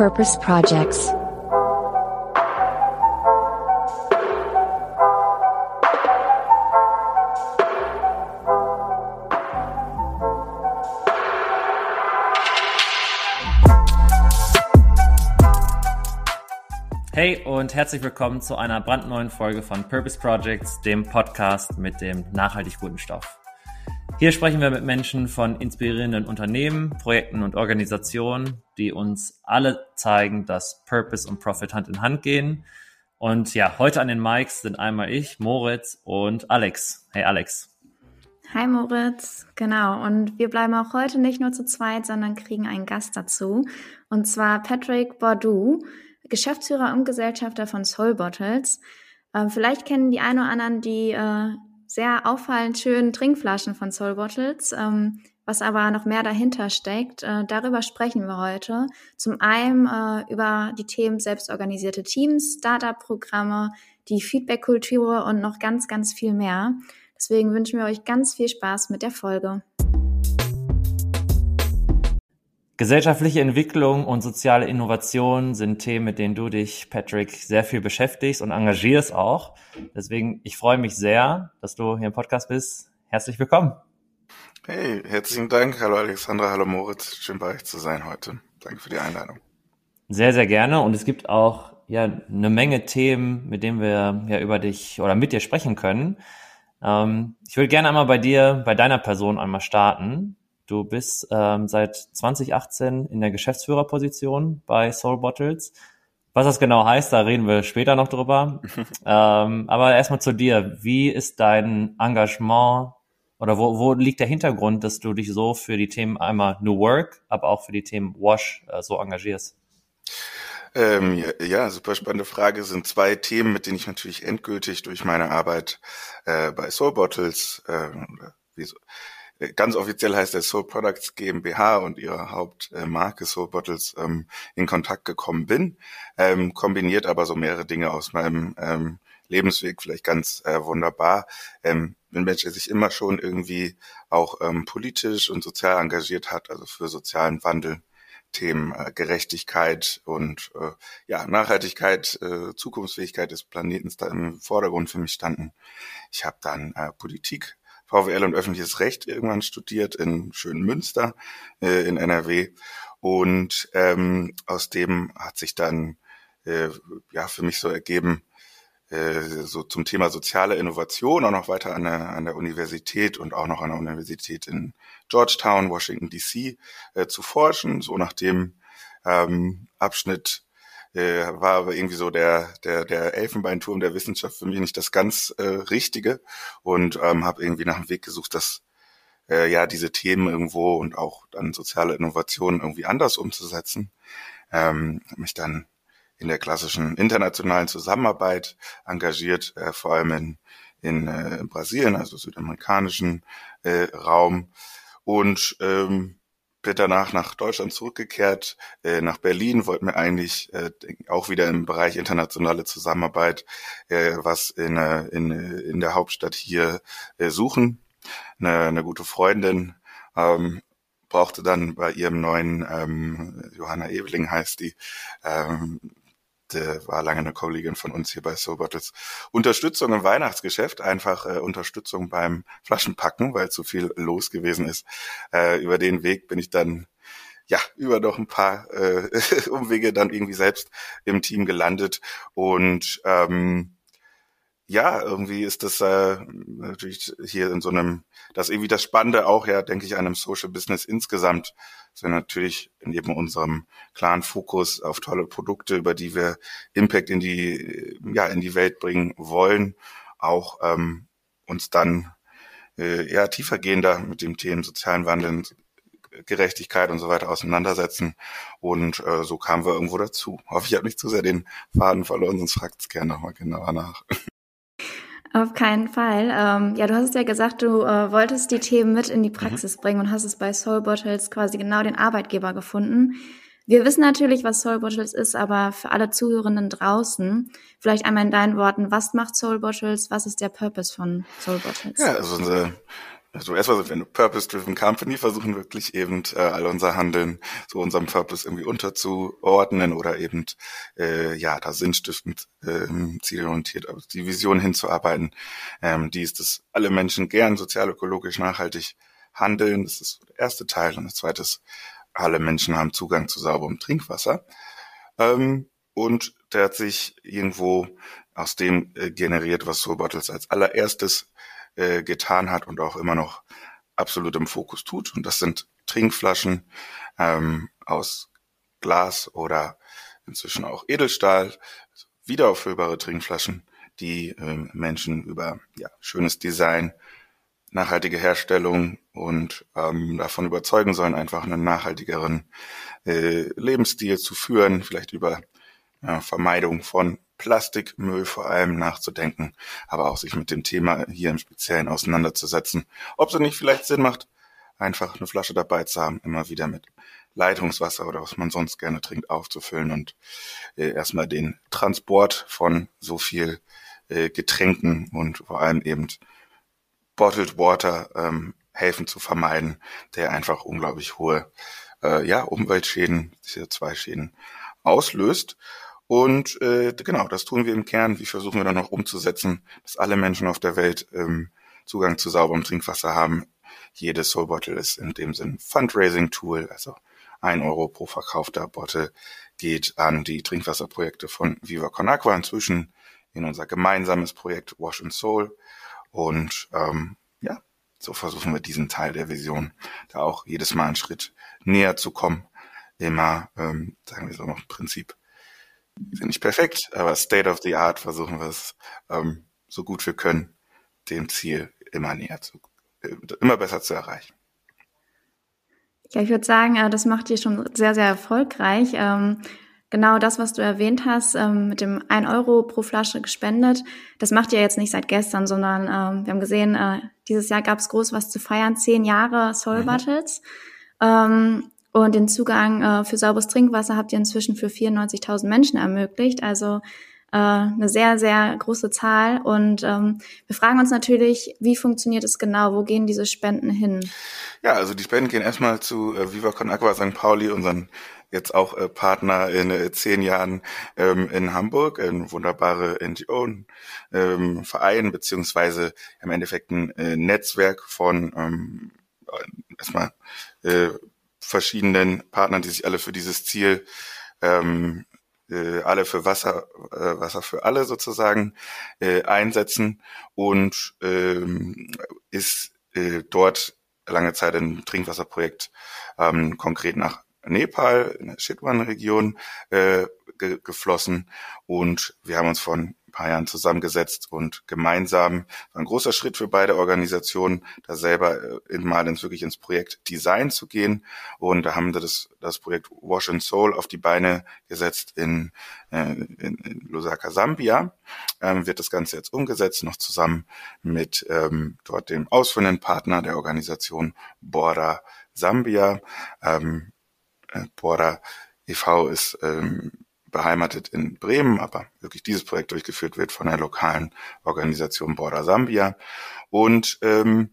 [0.00, 1.12] Purpose Projects.
[17.12, 22.24] Hey und herzlich willkommen zu einer brandneuen Folge von Purpose Projects, dem Podcast mit dem
[22.32, 23.39] nachhaltig guten Stoff.
[24.20, 30.44] Hier sprechen wir mit Menschen von inspirierenden Unternehmen, Projekten und Organisationen, die uns alle zeigen,
[30.44, 32.66] dass Purpose und Profit Hand in Hand gehen.
[33.16, 37.08] Und ja, heute an den Mikes sind einmal ich, Moritz und Alex.
[37.12, 37.74] Hey Alex.
[38.52, 40.04] Hi Moritz, genau.
[40.04, 43.64] Und wir bleiben auch heute nicht nur zu zweit, sondern kriegen einen Gast dazu.
[44.10, 45.82] Und zwar Patrick Bordeaux,
[46.28, 48.80] Geschäftsführer und Gesellschafter von Soul Bottles.
[49.32, 51.54] Äh, vielleicht kennen die ein oder anderen die äh,
[51.90, 57.24] sehr auffallend schönen Trinkflaschen von Soul Bottles, ähm, was aber noch mehr dahinter steckt.
[57.24, 58.86] Äh, darüber sprechen wir heute.
[59.16, 63.72] Zum einen äh, über die Themen selbstorganisierte Teams, Startup-Programme,
[64.08, 66.74] die Feedback-Kultur und noch ganz, ganz viel mehr.
[67.16, 69.64] Deswegen wünschen wir euch ganz viel Spaß mit der Folge.
[72.80, 78.40] Gesellschaftliche Entwicklung und soziale Innovation sind Themen, mit denen du dich, Patrick, sehr viel beschäftigst
[78.40, 79.54] und engagierst auch.
[79.94, 82.90] Deswegen, ich freue mich sehr, dass du hier im Podcast bist.
[83.08, 83.74] Herzlich willkommen.
[84.66, 85.78] Hey, herzlichen Dank.
[85.78, 87.16] Hallo Alexandra, hallo Moritz.
[87.16, 88.40] Schön bei euch zu sein heute.
[88.60, 89.40] Danke für die Einladung.
[90.08, 90.80] Sehr, sehr gerne.
[90.80, 95.14] Und es gibt auch ja eine Menge Themen, mit denen wir ja über dich oder
[95.14, 96.16] mit dir sprechen können.
[96.82, 100.36] Ähm, ich würde gerne einmal bei dir, bei deiner Person einmal starten.
[100.70, 105.72] Du bist ähm, seit 2018 in der Geschäftsführerposition bei Soul Bottles.
[106.32, 108.62] Was das genau heißt, da reden wir später noch drüber.
[109.04, 110.78] ähm, aber erstmal zu dir.
[110.80, 112.92] Wie ist dein Engagement
[113.40, 116.78] oder wo, wo liegt der Hintergrund, dass du dich so für die Themen einmal New
[116.78, 119.56] Work, aber auch für die Themen Wash äh, so engagierst?
[120.76, 122.62] Ähm, ja, ja, super spannende Frage.
[122.62, 125.80] Sind zwei Themen, mit denen ich natürlich endgültig durch meine Arbeit
[126.26, 127.88] äh, bei Soul Bottles, äh,
[129.56, 135.04] ganz offiziell heißt der Soul Products GmbH und ihre Hauptmarke Soul Bottles ähm, in Kontakt
[135.04, 135.76] gekommen bin,
[136.18, 138.98] ähm, kombiniert aber so mehrere Dinge aus meinem ähm,
[139.28, 141.26] Lebensweg vielleicht ganz äh, wunderbar.
[141.62, 143.76] Ähm, ein Mensch, der sich immer schon irgendwie
[144.08, 147.80] auch ähm, politisch und sozial engagiert hat, also für sozialen Wandel,
[148.32, 150.70] Themen äh, Gerechtigkeit und äh,
[151.06, 155.52] ja Nachhaltigkeit, äh, Zukunftsfähigkeit des Planeten da im Vordergrund für mich standen.
[156.12, 157.56] Ich habe dann äh, Politik
[157.90, 161.14] VWL und öffentliches Recht irgendwann studiert in schönen Münster
[161.60, 162.50] äh, in NRW.
[163.00, 165.96] Und ähm, aus dem hat sich dann
[166.44, 166.68] äh,
[167.12, 168.22] ja für mich so ergeben,
[168.90, 173.34] äh, so zum Thema soziale Innovation auch noch weiter an der, an der Universität und
[173.34, 174.72] auch noch an der Universität in
[175.08, 176.58] Georgetown, Washington DC
[176.94, 178.54] äh, zu forschen, so nach dem
[179.04, 180.44] ähm, Abschnitt
[180.94, 184.92] äh, war aber irgendwie so der, der, der Elfenbeinturm der Wissenschaft für mich nicht das
[184.92, 186.20] ganz äh, Richtige
[186.62, 188.62] und ähm, habe irgendwie nach einem Weg gesucht, dass
[189.28, 193.90] äh, ja diese Themen irgendwo und auch dann soziale Innovationen irgendwie anders umzusetzen.
[194.52, 195.66] Ähm, mich dann
[196.18, 200.38] in der klassischen internationalen Zusammenarbeit engagiert, äh, vor allem in,
[200.82, 203.24] in äh, Brasilien, also südamerikanischen
[203.62, 204.52] äh, Raum.
[205.04, 206.19] Und ähm,
[206.62, 210.70] bin danach nach Deutschland zurückgekehrt, äh, nach Berlin, wollte mir eigentlich äh,
[211.08, 213.44] auch wieder im Bereich internationale Zusammenarbeit
[213.88, 216.80] äh, was in, äh, in, in der Hauptstadt hier
[217.18, 217.80] äh, suchen.
[218.38, 219.74] Eine, eine gute Freundin
[220.16, 220.62] ähm,
[221.08, 224.74] brauchte dann bei ihrem neuen, ähm, Johanna Eveling heißt die,
[225.24, 225.80] ähm,
[226.52, 228.92] der war lange eine Kollegin von uns hier bei Soul Bottles.
[229.32, 234.84] Unterstützung im Weihnachtsgeschäft, einfach äh, Unterstützung beim Flaschenpacken, weil zu viel los gewesen ist.
[235.32, 236.86] Äh, über den Weg bin ich dann
[237.46, 239.08] ja, über noch ein paar äh,
[239.50, 240.70] Umwege dann irgendwie selbst
[241.04, 242.00] im Team gelandet.
[242.34, 243.76] Und ähm,
[244.70, 248.04] ja, irgendwie ist das äh, natürlich hier in so einem,
[248.34, 251.54] das irgendwie das Spannende auch ja, denke ich, an einem Social Business insgesamt,
[251.92, 256.36] sind natürlich neben unserem klaren Fokus auf tolle Produkte, über die wir
[256.72, 259.74] Impact in die, ja, in die Welt bringen wollen,
[260.18, 261.08] auch ähm,
[261.48, 262.12] uns dann
[262.78, 265.42] äh, ja tiefergehender mit dem Themen sozialen Wandel,
[266.26, 268.14] Gerechtigkeit und so weiter auseinandersetzen.
[268.60, 270.38] Und äh, so kamen wir irgendwo dazu.
[270.46, 273.72] Hoffe, ich habe nicht zu sehr den Faden verloren, sonst fragt es gerne nochmal genauer
[273.72, 274.04] nach.
[275.32, 276.28] Auf keinen Fall.
[276.32, 279.34] Ähm, ja, du hast ja gesagt, du äh, wolltest die Themen mit in die mhm.
[279.34, 279.80] Praxis mhm.
[279.80, 283.14] bringen und hast es bei Soul Bottles quasi genau den Arbeitgeber gefunden.
[283.66, 288.32] Wir wissen natürlich, was Soul Bottles ist, aber für alle Zuhörenden draußen, vielleicht einmal in
[288.32, 290.10] deinen Worten, was macht Soul Bottles?
[290.10, 292.00] Was ist der Purpose von Soul Bottles?
[292.00, 292.72] Ja, also unsere
[293.32, 297.38] also erstmal sind wir eine Purpose-Driven Company, versuchen wirklich eben äh, all unser Handeln
[297.68, 300.46] so unserem Purpose irgendwie unterzuordnen oder eben
[300.98, 302.86] äh, ja da sinnstiftend äh,
[303.22, 305.30] zielorientiert auf die Vision hinzuarbeiten.
[305.80, 308.96] Ähm, die ist, dass alle Menschen gern sozial, ökologisch, nachhaltig
[309.32, 309.84] handeln.
[309.84, 310.96] Das ist der erste Teil.
[310.98, 311.62] Und das zweite ist,
[312.12, 314.44] alle Menschen haben Zugang zu sauberem Trinkwasser.
[315.18, 317.86] Ähm, und der hat sich irgendwo
[318.34, 321.26] aus dem äh, generiert, was Soul Bottles als allererstes
[321.80, 323.42] äh, getan hat und auch immer noch
[323.96, 325.16] absolut im Fokus tut.
[325.16, 326.70] Und das sind Trinkflaschen
[327.18, 328.30] ähm, aus
[328.80, 329.78] Glas oder
[330.26, 331.54] inzwischen auch Edelstahl,
[332.24, 333.66] wiederauffüllbare Trinkflaschen,
[333.98, 336.92] die äh, Menschen über ja, schönes Design,
[337.70, 342.44] nachhaltige Herstellung und ähm, davon überzeugen sollen, einfach einen nachhaltigeren
[343.06, 345.40] äh, Lebensstil zu führen, vielleicht über
[346.02, 349.54] ja, Vermeidung von Plastikmüll vor allem nachzudenken,
[349.88, 352.84] aber auch sich mit dem Thema hier im Speziellen auseinanderzusetzen.
[353.16, 354.28] Ob es nicht vielleicht Sinn macht,
[354.76, 356.86] einfach eine Flasche dabei zu haben, immer wieder mit
[357.34, 360.16] Leitungswasser oder was man sonst gerne trinkt aufzufüllen und
[360.76, 363.60] äh, erstmal den Transport von so viel
[364.08, 366.08] äh, Getränken und vor allem eben
[367.16, 369.80] Bottled Water ähm, helfen zu vermeiden,
[370.14, 371.50] der einfach unglaublich hohe
[372.02, 374.34] äh, ja, Umweltschäden, CO2-Schäden
[374.82, 375.56] auslöst.
[376.10, 378.18] Und äh, genau, das tun wir im Kern.
[378.18, 381.50] Wie versuchen wir dann noch umzusetzen, dass alle Menschen auf der Welt ähm,
[381.84, 383.46] Zugang zu sauberem Trinkwasser haben.
[383.92, 386.96] Jedes Soul Bottle ist in dem Sinn Fundraising-Tool, also
[387.40, 389.12] ein Euro pro verkaufter Bottle
[389.56, 392.92] geht an die Trinkwasserprojekte von Viva Con Aqua, inzwischen
[393.32, 395.56] in unser gemeinsames Projekt Wash and Soul.
[396.10, 397.62] Und ähm, ja,
[398.00, 399.72] so versuchen wir diesen Teil der Vision
[400.08, 401.32] da auch jedes Mal einen Schritt
[401.62, 402.48] näher zu kommen.
[402.98, 405.14] Immer, ähm, sagen wir so noch im Prinzip
[406.12, 408.74] sind nicht perfekt, aber State of the Art versuchen wir es
[409.08, 410.56] ähm, so gut wir können,
[411.10, 412.60] dem Ziel immer näher zu,
[413.02, 414.34] äh, immer besser zu erreichen.
[416.12, 418.90] Ja, ich würde sagen, äh, das macht ihr schon sehr, sehr erfolgreich.
[418.94, 419.42] Ähm,
[419.90, 423.84] genau das, was du erwähnt hast, ähm, mit dem 1 Euro pro Flasche gespendet,
[424.18, 427.62] das macht ihr jetzt nicht seit gestern, sondern ähm, wir haben gesehen, äh, dieses Jahr
[427.62, 429.86] gab es groß was zu feiern, zehn Jahre Soul mhm.
[429.86, 430.42] Battles.
[431.00, 431.70] Mhm.
[431.92, 436.42] Und den Zugang äh, für sauberes Trinkwasser habt ihr inzwischen für 94.000 Menschen ermöglicht.
[436.42, 436.80] Also
[437.32, 439.40] äh, eine sehr, sehr große Zahl.
[439.42, 442.74] Und ähm, wir fragen uns natürlich, wie funktioniert es genau?
[442.74, 444.08] Wo gehen diese Spenden hin?
[444.62, 447.14] Ja, also die Spenden gehen erstmal zu äh, Viva Con Aqua St.
[447.14, 447.88] Pauli, unseren
[448.30, 450.62] jetzt auch äh, Partner in äh, zehn Jahren
[450.96, 453.48] ähm, in Hamburg, ein wunderbare NGO,
[454.12, 458.90] ähm, Verein, beziehungsweise im Endeffekt ein äh, Netzwerk von ähm,
[459.78, 460.12] erstmal
[460.62, 460.90] äh,
[461.40, 463.86] verschiedenen Partnern, die sich alle für dieses Ziel
[464.42, 465.04] ähm,
[465.50, 468.54] äh, alle für Wasser, äh, Wasser für alle sozusagen
[469.00, 470.02] äh, einsetzen.
[470.34, 471.90] Und ähm,
[472.30, 473.76] ist äh, dort
[474.06, 475.70] lange Zeit ein Trinkwasserprojekt
[476.18, 479.38] ähm, konkret nach Nepal in der Chitwan-Region
[479.70, 480.06] äh,
[480.38, 481.30] ge geflossen.
[481.66, 486.76] Und wir haben uns von paar Jahren zusammengesetzt und gemeinsam ein großer Schritt für beide
[486.76, 491.04] Organisationen, da selber äh, mal ins wirklich ins Projekt Design zu gehen.
[491.38, 495.52] Und da haben wir das, das Projekt Wash and Soul auf die Beine gesetzt in,
[495.90, 497.94] äh, in, in Lusaka, Sambia.
[498.40, 500.46] Ähm, wird das Ganze jetzt umgesetzt, noch zusammen
[500.82, 505.02] mit ähm, dort dem ausführenden Partner der Organisation Borda
[505.34, 506.00] Sambia.
[506.42, 506.92] Ähm,
[507.52, 508.20] äh, Borda
[508.66, 509.08] e.V.
[509.08, 509.92] ist ähm,
[510.30, 515.96] beheimatet in Bremen, aber wirklich dieses Projekt durchgeführt wird von der lokalen Organisation Border Sambia.
[516.50, 517.50] Und ähm,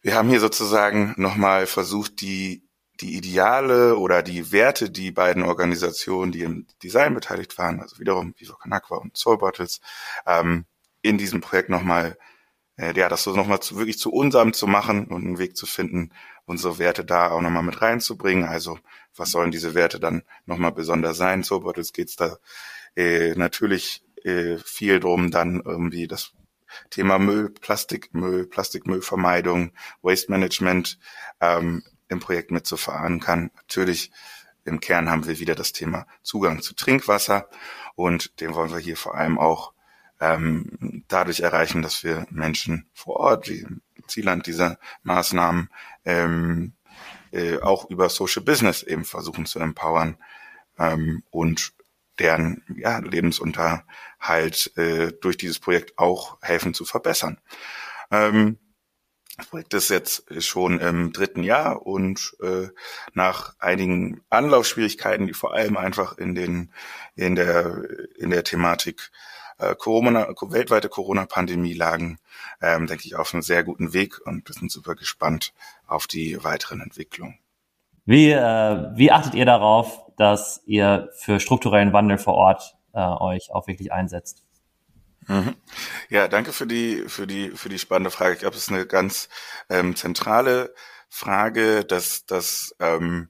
[0.00, 2.62] wir haben hier sozusagen nochmal versucht, die,
[3.00, 8.34] die Ideale oder die Werte, die beiden Organisationen, die im Design beteiligt waren, also wiederum
[8.36, 9.80] Viva Con Aqua und Soul Bottles,
[10.26, 10.66] ähm,
[11.02, 12.16] in diesem Projekt nochmal
[12.78, 15.66] äh, ja, das so nochmal zu, wirklich zu unserem zu machen und einen Weg zu
[15.66, 16.10] finden,
[16.46, 18.44] unsere Werte da auch nochmal mit reinzubringen.
[18.44, 18.78] Also
[19.14, 21.42] was sollen diese Werte dann nochmal besonders sein?
[21.42, 22.38] So, Bottles geht's da
[22.96, 26.32] äh, natürlich äh, viel drum, dann irgendwie das
[26.90, 30.98] Thema Müll, Plastikmüll, Plastikmüllvermeidung, Waste Management
[31.40, 33.50] ähm, im Projekt mit zu verankern.
[33.56, 34.10] Natürlich
[34.64, 37.48] im Kern haben wir wieder das Thema Zugang zu Trinkwasser
[37.94, 39.72] und den wollen wir hier vor allem auch
[40.20, 43.66] ähm, dadurch erreichen, dass wir Menschen vor Ort, die
[44.06, 45.70] Zielland dieser Maßnahmen,
[46.04, 46.72] ähm,
[47.30, 50.16] äh, auch über Social Business eben versuchen zu empowern
[50.78, 51.72] ähm, und
[52.18, 57.38] deren ja, Lebensunterhalt äh, durch dieses Projekt auch helfen zu verbessern.
[58.10, 58.58] Ähm,
[59.36, 62.70] das Projekt ist jetzt schon im dritten Jahr und äh,
[63.14, 66.72] nach einigen Anlaufschwierigkeiten, die vor allem einfach in den
[67.14, 67.84] in der
[68.16, 69.12] in der Thematik
[69.58, 72.18] äh, Corona, weltweite Corona-Pandemie lagen,
[72.60, 75.52] ähm, denke ich, auf einem sehr guten Weg und wir sind super gespannt
[75.86, 77.38] auf die weiteren Entwicklungen.
[78.04, 83.50] Wie, äh, wie achtet ihr darauf, dass ihr für strukturellen Wandel vor Ort äh, euch
[83.52, 84.44] auch wirklich einsetzt?
[85.26, 85.54] Mhm.
[86.08, 88.32] Ja, danke für die für die für die spannende Frage.
[88.32, 89.28] Ich glaube, es ist eine ganz
[89.68, 90.74] ähm, zentrale
[91.10, 93.28] Frage, dass dass ähm,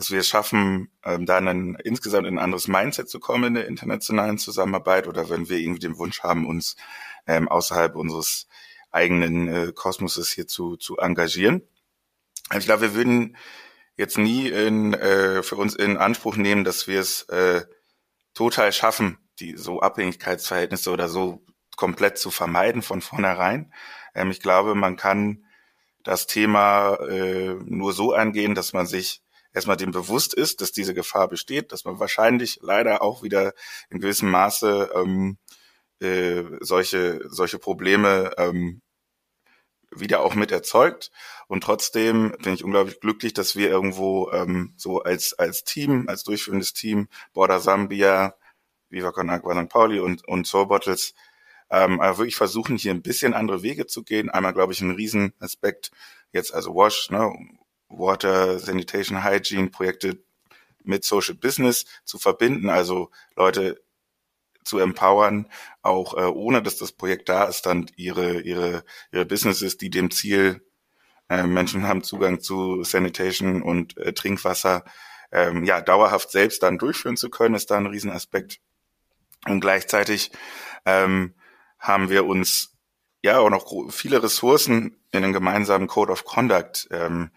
[0.00, 3.54] dass wir es schaffen, ähm, da dann insgesamt in ein anderes Mindset zu kommen in
[3.54, 6.76] der internationalen Zusammenarbeit oder wenn wir irgendwie den Wunsch haben, uns
[7.26, 8.46] ähm, außerhalb unseres
[8.90, 11.68] eigenen äh, Kosmoses hier zu zu engagieren.
[12.56, 13.36] Ich glaube, wir würden
[13.94, 17.66] jetzt nie in, äh, für uns in Anspruch nehmen, dass wir es äh,
[18.32, 21.44] total schaffen, die so Abhängigkeitsverhältnisse oder so
[21.76, 23.70] komplett zu vermeiden von vornherein.
[24.14, 25.44] Ähm, ich glaube, man kann
[26.04, 30.94] das Thema äh, nur so angehen, dass man sich erstmal dem bewusst ist, dass diese
[30.94, 33.54] Gefahr besteht, dass man wahrscheinlich leider auch wieder
[33.90, 35.38] in gewissem Maße ähm,
[36.00, 38.82] äh, solche solche Probleme ähm,
[39.90, 41.10] wieder auch mit erzeugt.
[41.48, 46.22] Und trotzdem bin ich unglaublich glücklich, dass wir irgendwo ähm, so als als Team, als
[46.24, 48.34] durchführendes Team, Border Sambia,
[48.88, 49.68] Viva Con Agua St.
[49.68, 51.14] Pauli und, und Soul Bottles,
[51.70, 54.30] ähm, aber wirklich versuchen, hier ein bisschen andere Wege zu gehen.
[54.30, 55.90] Einmal, glaube ich, ein Riesenaspekt,
[56.32, 57.32] jetzt also Wash, ne,
[57.90, 60.18] Water, Sanitation, Hygiene, Projekte
[60.82, 63.82] mit Social Business zu verbinden, also Leute
[64.64, 65.46] zu empowern,
[65.82, 70.10] auch äh, ohne dass das Projekt da ist, dann ihre, ihre, ihre Businesses, die dem
[70.10, 70.62] Ziel,
[71.28, 74.84] äh, Menschen haben Zugang zu Sanitation und äh, Trinkwasser,
[75.32, 78.60] ähm, ja, dauerhaft selbst dann durchführen zu können, ist da ein Riesenaspekt.
[79.46, 80.32] Und gleichzeitig
[80.84, 81.34] ähm,
[81.78, 82.76] haben wir uns
[83.22, 87.30] ja auch noch viele Ressourcen in den gemeinsamen Code of Conduct ähm,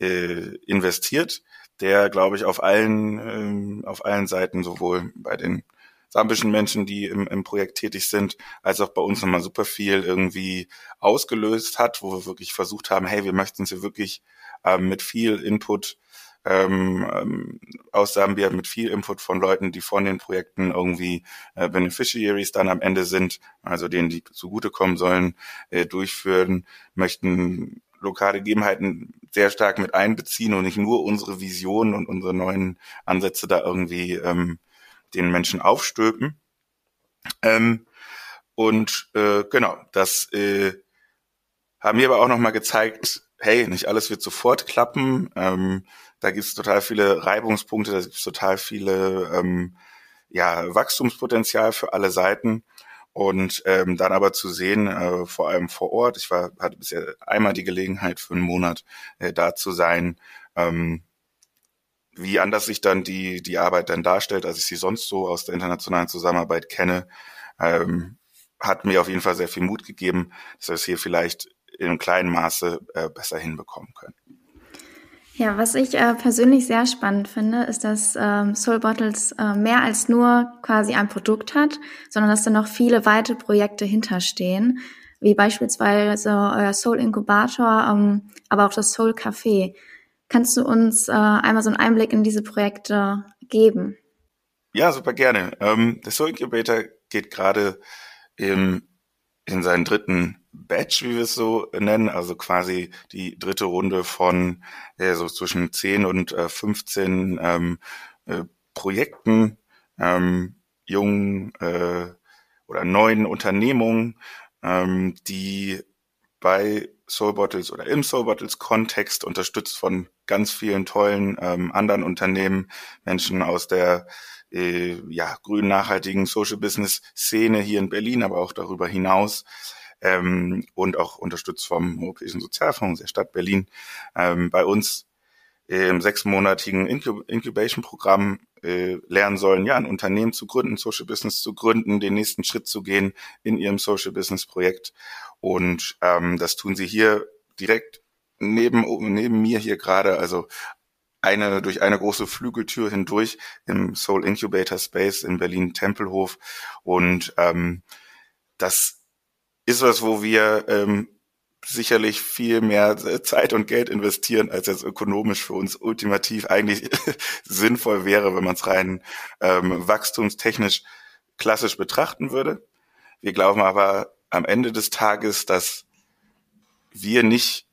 [0.00, 1.42] äh, investiert,
[1.80, 5.62] der, glaube ich, auf allen, ähm, auf allen Seiten, sowohl bei den
[6.08, 10.02] sambischen Menschen, die im, im Projekt tätig sind, als auch bei uns nochmal super viel
[10.02, 10.68] irgendwie
[10.98, 14.22] ausgelöst hat, wo wir wirklich versucht haben, hey, wir möchten sie wirklich
[14.64, 15.96] ähm, mit viel Input
[16.44, 17.60] ähm, ähm,
[17.92, 22.68] aus Sambia mit viel Input von Leuten, die von den Projekten irgendwie äh, Beneficiaries dann
[22.68, 25.34] am Ende sind, also denen, die zugutekommen sollen,
[25.70, 32.06] äh, durchführen, möchten lokale Gegebenheiten sehr stark mit einbeziehen und nicht nur unsere Visionen und
[32.06, 34.58] unsere neuen Ansätze da irgendwie ähm,
[35.14, 36.40] den Menschen aufstülpen.
[37.42, 37.86] Ähm,
[38.54, 40.72] und äh, genau, das äh,
[41.80, 45.30] haben wir aber auch nochmal gezeigt, hey, nicht alles wird sofort klappen.
[45.34, 45.84] Ähm,
[46.20, 49.76] da gibt es total viele Reibungspunkte, da gibt es total viele ähm,
[50.28, 52.64] ja, Wachstumspotenzial für alle Seiten.
[53.12, 57.16] Und ähm, dann aber zu sehen, äh, vor allem vor Ort, ich war, hatte bisher
[57.26, 58.84] einmal die Gelegenheit für einen Monat
[59.18, 60.16] äh, da zu sein,
[60.54, 61.02] ähm,
[62.12, 65.44] wie anders sich dann die, die Arbeit dann darstellt, als ich sie sonst so aus
[65.44, 67.08] der internationalen Zusammenarbeit kenne,
[67.58, 68.18] ähm,
[68.60, 71.48] hat mir auf jeden Fall sehr viel Mut gegeben, dass wir es hier vielleicht
[71.78, 74.14] in einem kleinen Maße äh, besser hinbekommen können.
[75.40, 79.80] Ja, was ich äh, persönlich sehr spannend finde, ist, dass ähm, Soul Bottles äh, mehr
[79.80, 81.80] als nur quasi ein Produkt hat,
[82.10, 84.80] sondern dass da noch viele weitere Projekte hinterstehen,
[85.18, 89.74] wie beispielsweise euer Soul Inkubator, ähm, aber auch das Soul Café.
[90.28, 93.96] Kannst du uns äh, einmal so einen Einblick in diese Projekte geben?
[94.74, 95.52] Ja, super gerne.
[95.58, 97.80] Ähm, der Soul Incubator geht gerade
[98.36, 98.82] im
[99.50, 104.64] in seinen dritten Batch, wie wir es so nennen, also quasi die dritte Runde von
[104.98, 107.78] äh, so zwischen 10 und äh, 15 ähm,
[108.26, 109.58] äh, Projekten,
[109.98, 112.08] ähm, jungen äh,
[112.66, 114.18] oder neuen Unternehmungen,
[114.62, 115.80] ähm, die
[116.40, 122.02] bei Soul Bottles oder im Soul Bottles Kontext unterstützt von ganz vielen tollen ähm, anderen
[122.02, 122.70] Unternehmen,
[123.04, 124.06] Menschen aus der
[124.52, 129.44] äh, ja, grünen nachhaltigen Social Business Szene hier in Berlin, aber auch darüber hinaus
[130.00, 133.66] ähm, und auch unterstützt vom Europäischen Sozialfonds der Stadt Berlin
[134.14, 135.06] ähm, bei uns
[135.66, 142.00] im sechsmonatigen Incubation-Programm äh, lernen sollen, ja, ein Unternehmen zu gründen, Social Business zu gründen,
[142.00, 143.12] den nächsten Schritt zu gehen
[143.44, 144.92] in ihrem Social Business Projekt.
[145.38, 147.24] Und ähm, das tun sie hier
[147.60, 148.02] direkt
[148.40, 150.48] neben, neben mir hier gerade, also
[151.22, 156.38] eine durch eine große Flügeltür hindurch im Soul Incubator Space in Berlin Tempelhof.
[156.82, 157.82] Und ähm,
[158.58, 159.00] das
[159.66, 161.08] ist was, wo wir ähm,
[161.64, 166.90] sicherlich viel mehr Zeit und Geld investieren, als jetzt ökonomisch für uns ultimativ eigentlich
[167.44, 169.02] sinnvoll wäre, wenn man es rein
[169.40, 170.82] ähm, wachstumstechnisch
[171.36, 172.66] klassisch betrachten würde.
[173.20, 175.86] Wir glauben aber am Ende des Tages, dass
[176.92, 177.66] wir nicht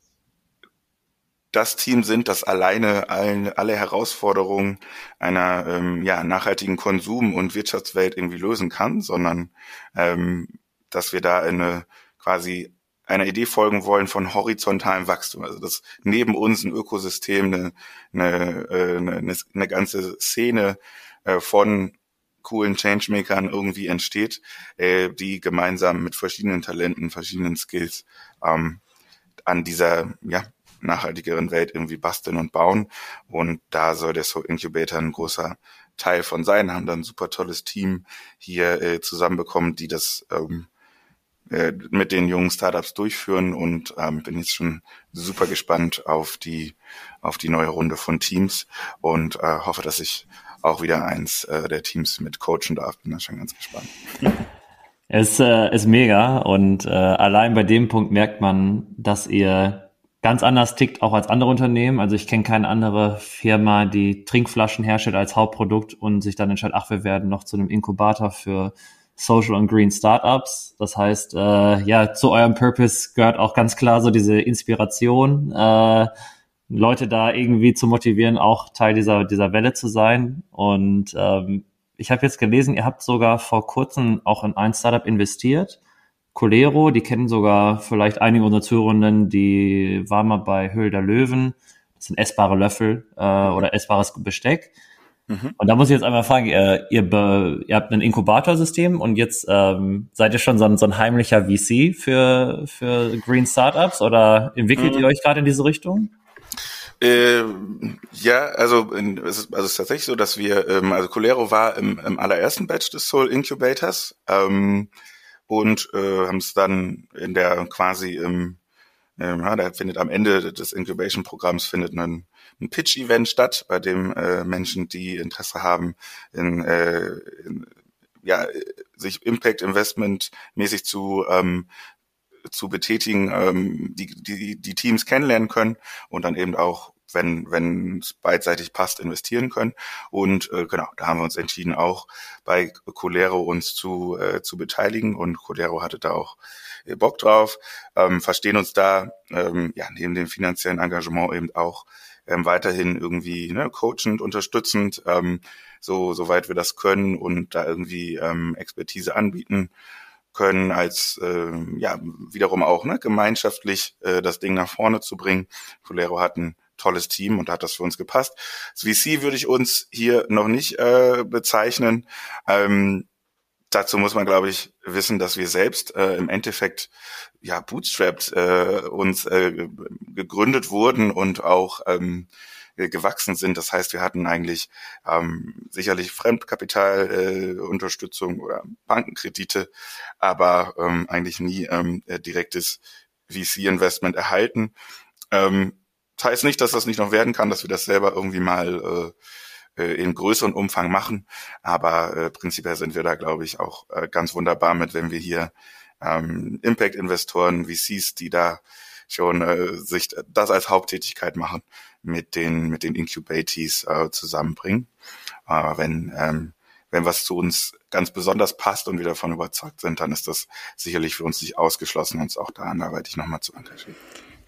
[1.57, 4.77] das Team sind, das alleine allen, alle Herausforderungen
[5.17, 9.49] einer ähm, ja, nachhaltigen Konsum- und Wirtschaftswelt irgendwie lösen kann, sondern
[9.95, 10.47] ähm,
[10.91, 11.87] dass wir da eine
[12.19, 15.43] quasi einer Idee folgen wollen von horizontalem Wachstum.
[15.43, 17.73] Also dass neben uns ein Ökosystem, eine,
[18.13, 20.77] eine, äh, eine, eine ganze Szene
[21.23, 21.97] äh, von
[22.43, 24.43] coolen Changemakern irgendwie entsteht,
[24.75, 28.05] äh, die gemeinsam mit verschiedenen Talenten, verschiedenen Skills
[28.43, 28.79] ähm,
[29.43, 30.43] an dieser ja,
[30.81, 32.89] nachhaltigeren Welt irgendwie basteln und bauen.
[33.27, 35.57] Und da soll der Soul Incubator ein großer
[35.97, 38.05] Teil von sein, haben dann ein super tolles Team
[38.37, 40.67] hier äh, zusammenbekommen, die das ähm,
[41.49, 44.81] äh, mit den jungen Startups durchführen und ähm, bin jetzt schon
[45.13, 46.75] super gespannt auf die
[47.21, 48.67] auf die neue Runde von Teams
[49.01, 50.27] und äh, hoffe, dass ich
[50.61, 52.97] auch wieder eins äh, der Teams mit coachen darf.
[52.99, 53.87] Bin da schon ganz gespannt.
[55.07, 59.86] Es äh, ist mega und äh, allein bei dem Punkt merkt man, dass ihr
[60.27, 62.01] ganz anders tickt auch als andere Unternehmen.
[62.01, 66.75] Also ich kenne keine andere Firma, die Trinkflaschen herstellt als Hauptprodukt und sich dann entscheidet,
[66.75, 68.73] ach, wir werden noch zu einem Inkubator für
[69.15, 70.75] Social und Green Startups.
[70.79, 76.07] Das heißt, äh, ja, zu eurem Purpose gehört auch ganz klar so diese Inspiration, äh,
[76.67, 80.43] Leute da irgendwie zu motivieren, auch Teil dieser, dieser Welle zu sein.
[80.51, 81.63] Und ähm,
[81.95, 85.79] ich habe jetzt gelesen, ihr habt sogar vor kurzem auch in ein Startup investiert.
[86.37, 91.55] Colero, die kennen sogar vielleicht einige unserer Zuhörenden, die waren mal bei Höhl der Löwen.
[91.95, 94.71] Das sind essbare Löffel äh, oder essbares Besteck.
[95.25, 95.55] Mhm.
[95.57, 99.15] Und da muss ich jetzt einmal fragen, ihr, ihr, be, ihr habt ein Inkubatorsystem und
[99.15, 104.03] jetzt ähm, seid ihr schon so ein, so ein heimlicher VC für, für Green Startups
[104.03, 104.99] oder entwickelt mhm.
[104.99, 106.11] ihr euch gerade in diese Richtung?
[107.01, 107.45] Äh,
[108.11, 111.77] ja, also es ist, also es ist tatsächlich so, dass wir, ähm, also Colero war
[111.77, 114.15] im, im allerersten Batch des Soul Incubators.
[114.27, 114.89] Ähm,
[115.47, 118.57] und äh, haben es dann in der quasi im
[119.19, 122.27] ähm, ja, da findet am Ende des Incubation-Programms findet ein,
[122.61, 125.95] ein Pitch-Event statt, bei dem äh, Menschen, die Interesse haben,
[126.33, 127.07] in, äh,
[127.43, 127.65] in,
[128.21, 128.45] ja,
[128.95, 131.67] sich Impact Investment mäßig zu ähm,
[132.51, 135.77] zu betätigen, ähm, die, die die Teams kennenlernen können
[136.09, 139.73] und dann eben auch wenn wenn es beidseitig passt, investieren können.
[140.11, 142.07] Und äh, genau, da haben wir uns entschieden, auch
[142.43, 145.15] bei Colero uns zu, äh, zu beteiligen.
[145.15, 146.37] Und Colero hatte da auch
[146.85, 147.57] äh, Bock drauf,
[147.95, 151.85] ähm, verstehen uns da ähm, ja neben dem finanziellen Engagement eben auch
[152.27, 155.41] ähm, weiterhin irgendwie ne, coachend, unterstützend, ähm,
[155.79, 159.69] so soweit wir das können und da irgendwie ähm, Expertise anbieten
[160.33, 161.99] können, als äh, ja
[162.31, 165.47] wiederum auch ne, gemeinschaftlich äh, das Ding nach vorne zu bringen.
[165.83, 168.33] Colero hat ein tolles Team und da hat das für uns gepasst.
[168.73, 172.07] Das VC würde ich uns hier noch nicht äh, bezeichnen.
[172.47, 173.07] Ähm,
[173.69, 176.89] dazu muss man, glaube ich, wissen, dass wir selbst äh, im Endeffekt
[177.41, 179.67] ja bootstrapped äh, uns äh,
[180.13, 182.27] gegründet wurden und auch ähm,
[182.77, 183.57] gewachsen sind.
[183.57, 184.69] Das heißt, wir hatten eigentlich
[185.05, 189.71] ähm, sicherlich Fremdkapitalunterstützung äh, Unterstützung oder Bankenkredite,
[190.19, 192.79] aber ähm, eigentlich nie ähm, direktes
[193.29, 194.73] VC-Investment erhalten.
[195.31, 195.73] Ähm,
[196.17, 199.13] das heißt nicht, dass das nicht noch werden kann, dass wir das selber irgendwie mal
[199.77, 201.27] äh, äh, in größeren Umfang machen.
[201.61, 205.19] Aber äh, prinzipiell sind wir da, glaube ich, auch äh, ganz wunderbar mit, wenn wir
[205.19, 205.51] hier
[206.01, 208.59] ähm, Impact-Investoren, VCs, die da
[209.07, 211.61] schon äh, sich das als Haupttätigkeit machen,
[212.01, 214.87] mit den mit den Incubatees äh, zusammenbringen.
[215.45, 216.53] Aber wenn ähm,
[216.89, 220.47] wenn was zu uns ganz besonders passt und wir davon überzeugt sind, dann ist das
[220.75, 223.95] sicherlich für uns nicht ausgeschlossen, uns auch da anderweitig nochmal zu engagieren.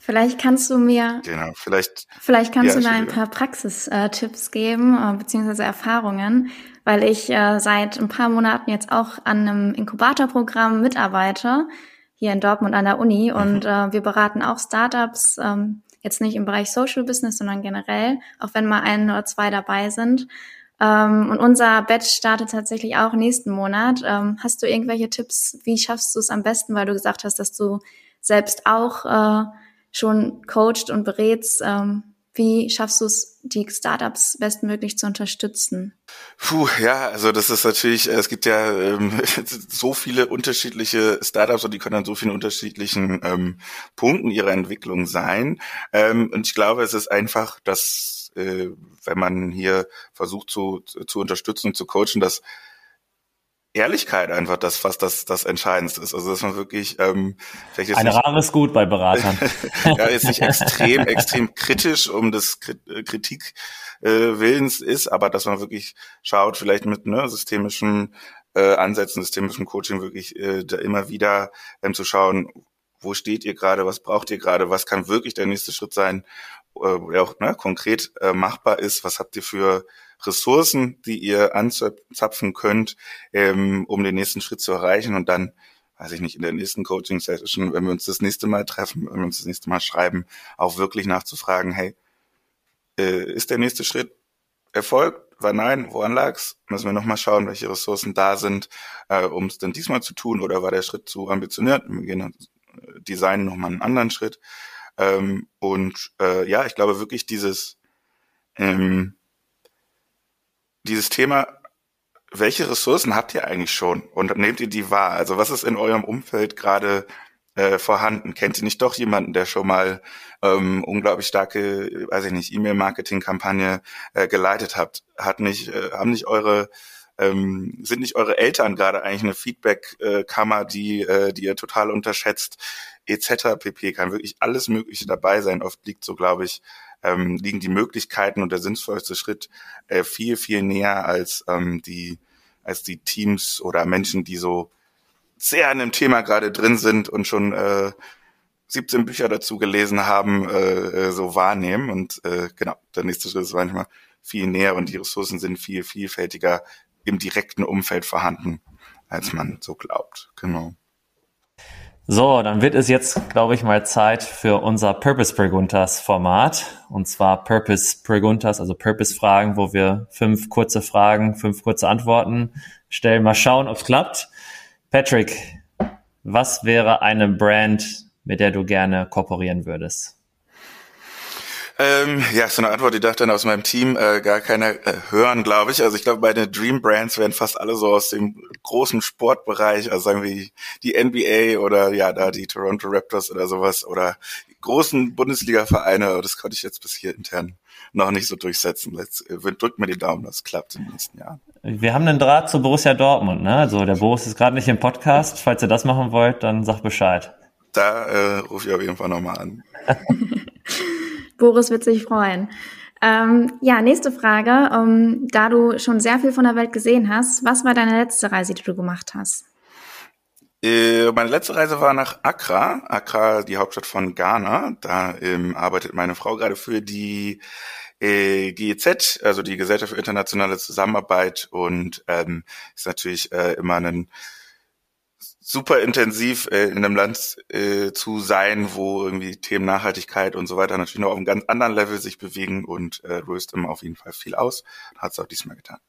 [0.01, 4.97] Vielleicht kannst du mir, genau, vielleicht, vielleicht kannst ja, du mir ein paar Praxistipps geben,
[4.97, 6.51] äh, beziehungsweise Erfahrungen,
[6.85, 11.67] weil ich äh, seit ein paar Monaten jetzt auch an einem Inkubatorprogramm mitarbeite,
[12.15, 13.39] hier in Dortmund an der Uni, mhm.
[13.39, 18.19] und äh, wir beraten auch Startups, ähm, jetzt nicht im Bereich Social Business, sondern generell,
[18.39, 20.27] auch wenn mal ein oder zwei dabei sind.
[20.79, 24.01] Ähm, und unser Batch startet tatsächlich auch nächsten Monat.
[24.05, 27.37] Ähm, hast du irgendwelche Tipps, wie schaffst du es am besten, weil du gesagt hast,
[27.37, 27.79] dass du
[28.21, 29.45] selbst auch äh,
[29.91, 35.93] schon coacht und berätst, ähm, wie schaffst du es, die Startups bestmöglich zu unterstützen?
[36.37, 39.19] Puh, ja, also das ist natürlich, es gibt ja ähm,
[39.67, 43.59] so viele unterschiedliche Startups und die können an so vielen unterschiedlichen ähm,
[43.95, 45.59] Punkten ihrer Entwicklung sein.
[45.91, 48.69] Ähm, und ich glaube, es ist einfach, dass äh,
[49.03, 52.41] wenn man hier versucht zu, zu unterstützen zu coachen, dass
[53.73, 56.13] Ehrlichkeit einfach das, was das, das Entscheidendste ist.
[56.15, 57.37] Also dass man wirklich ähm,
[57.73, 59.37] vielleicht jetzt Ein rares Gut bei Beratern.
[59.85, 63.53] ja, jetzt nicht extrem, extrem kritisch um des äh, Kritik
[64.01, 68.15] äh, Willens ist, aber dass man wirklich schaut, vielleicht mit ne, systemischen
[68.55, 71.51] äh, Ansätzen, systemischem Coaching wirklich äh, da immer wieder
[71.83, 72.49] ähm, zu schauen,
[73.01, 76.25] wo steht ihr gerade, was braucht ihr gerade, was kann wirklich der nächste Schritt sein
[76.75, 79.03] äh, auch ne, konkret äh, machbar ist.
[79.03, 79.85] Was habt ihr für
[80.23, 82.97] Ressourcen, die ihr anzapfen könnt,
[83.33, 85.53] ähm, um den nächsten Schritt zu erreichen und dann
[85.99, 89.19] weiß ich nicht, in der nächsten Coaching-Session, wenn wir uns das nächste Mal treffen, wenn
[89.19, 90.25] wir uns das nächste Mal schreiben,
[90.57, 91.95] auch wirklich nachzufragen, hey,
[92.97, 94.15] äh, ist der nächste Schritt
[94.71, 95.21] erfolgt?
[95.41, 96.57] War nein, woran lag's?
[96.69, 98.69] Müssen wir nochmal schauen, welche Ressourcen da sind,
[99.09, 101.83] äh, um es dann diesmal zu tun oder war der Schritt zu ambitioniert?
[101.87, 104.39] Wir gehen äh, designen nochmal einen anderen Schritt.
[104.97, 107.77] Ähm, und äh, ja, ich glaube wirklich dieses
[108.57, 109.15] ähm,
[110.83, 111.47] dieses Thema,
[112.31, 115.11] welche Ressourcen habt ihr eigentlich schon und nehmt ihr die wahr?
[115.11, 117.07] Also was ist in eurem Umfeld gerade
[117.55, 118.33] äh, vorhanden?
[118.33, 120.01] Kennt ihr nicht doch jemanden, der schon mal
[120.43, 123.81] ähm, unglaublich starke, weiß ich nicht, E-Mail-Marketing-Kampagne
[124.13, 125.03] äh, geleitet hat?
[125.17, 126.69] Hat nicht, äh, haben nicht eure
[127.19, 132.57] ähm, sind nicht eure Eltern gerade eigentlich eine Feedback-Kammer, die, äh, die ihr total unterschätzt,
[133.05, 133.59] etc.
[133.59, 133.91] pp.
[133.91, 135.61] Kann wirklich alles Mögliche dabei sein.
[135.61, 136.61] Oft liegt so, glaube ich,
[137.03, 139.49] ähm, liegen die Möglichkeiten und der sinnvollste Schritt
[139.87, 142.19] äh, viel, viel näher als ähm, die,
[142.63, 144.71] als die Teams oder Menschen, die so
[145.37, 147.91] sehr an dem Thema gerade drin sind und schon äh,
[148.67, 151.89] 17 Bücher dazu gelesen haben, äh, äh, so wahrnehmen.
[151.89, 153.87] Und äh, genau, der nächste Schritt ist manchmal
[154.21, 156.63] viel näher und die Ressourcen sind viel vielfältiger
[157.03, 158.61] im direkten Umfeld vorhanden,
[159.07, 160.31] als man so glaubt.
[160.35, 160.75] Genau.
[162.11, 166.65] So, dann wird es jetzt, glaube ich, mal Zeit für unser Purpose Preguntas Format.
[166.89, 172.51] Und zwar Purpose Preguntas, also Purpose Fragen, wo wir fünf kurze Fragen, fünf kurze Antworten
[172.89, 173.21] stellen.
[173.21, 174.27] Mal schauen, ob es klappt.
[174.89, 175.37] Patrick,
[176.23, 180.18] was wäre eine Brand, mit der du gerne kooperieren würdest?
[181.81, 184.95] Ähm, ja, so eine Antwort, die darf dann aus meinem Team äh, gar keiner äh,
[185.11, 185.81] hören, glaube ich.
[185.81, 189.89] Also ich glaube, bei den Dream Brands werden fast alle so aus dem großen Sportbereich,
[189.89, 190.49] also sagen wir
[190.83, 194.17] die NBA oder ja, da die Toronto Raptors oder sowas oder
[194.59, 196.19] großen Bundesliga-Vereine.
[196.21, 197.55] Das konnte ich jetzt bis hier intern
[197.93, 198.93] noch nicht so durchsetzen.
[198.93, 201.39] Let's, äh, drückt mir die Daumen, das klappt in den nächsten Jahren.
[201.63, 203.55] Wir haben einen Draht zu Borussia Dortmund, ne?
[203.55, 205.39] Also der Boris ist gerade nicht im Podcast.
[205.39, 207.33] Falls ihr das machen wollt, dann sagt Bescheid.
[207.71, 209.63] Da äh, rufe ich auf jeden Fall nochmal an.
[211.39, 212.49] Boris wird sich freuen.
[213.01, 214.69] Ähm, ja, nächste Frage.
[214.75, 217.97] Um, ähm, da du schon sehr viel von der Welt gesehen hast, was war deine
[217.97, 219.45] letzte Reise, die du gemacht hast?
[220.61, 224.75] Äh, meine letzte Reise war nach Accra, Accra, die Hauptstadt von Ghana.
[224.81, 227.41] Da ähm, arbeitet meine Frau gerade für die
[228.01, 232.43] äh, GEZ, also die Gesellschaft für internationale Zusammenarbeit und ähm,
[232.75, 234.09] ist natürlich äh, immer ein
[235.51, 240.57] super intensiv äh, in einem Land äh, zu sein, wo irgendwie Themen Nachhaltigkeit und so
[240.57, 243.81] weiter natürlich noch auf einem ganz anderen Level sich bewegen und äh, löst immer auf
[243.81, 244.63] jeden Fall viel aus.
[244.95, 245.79] Hat es auch diesmal getan.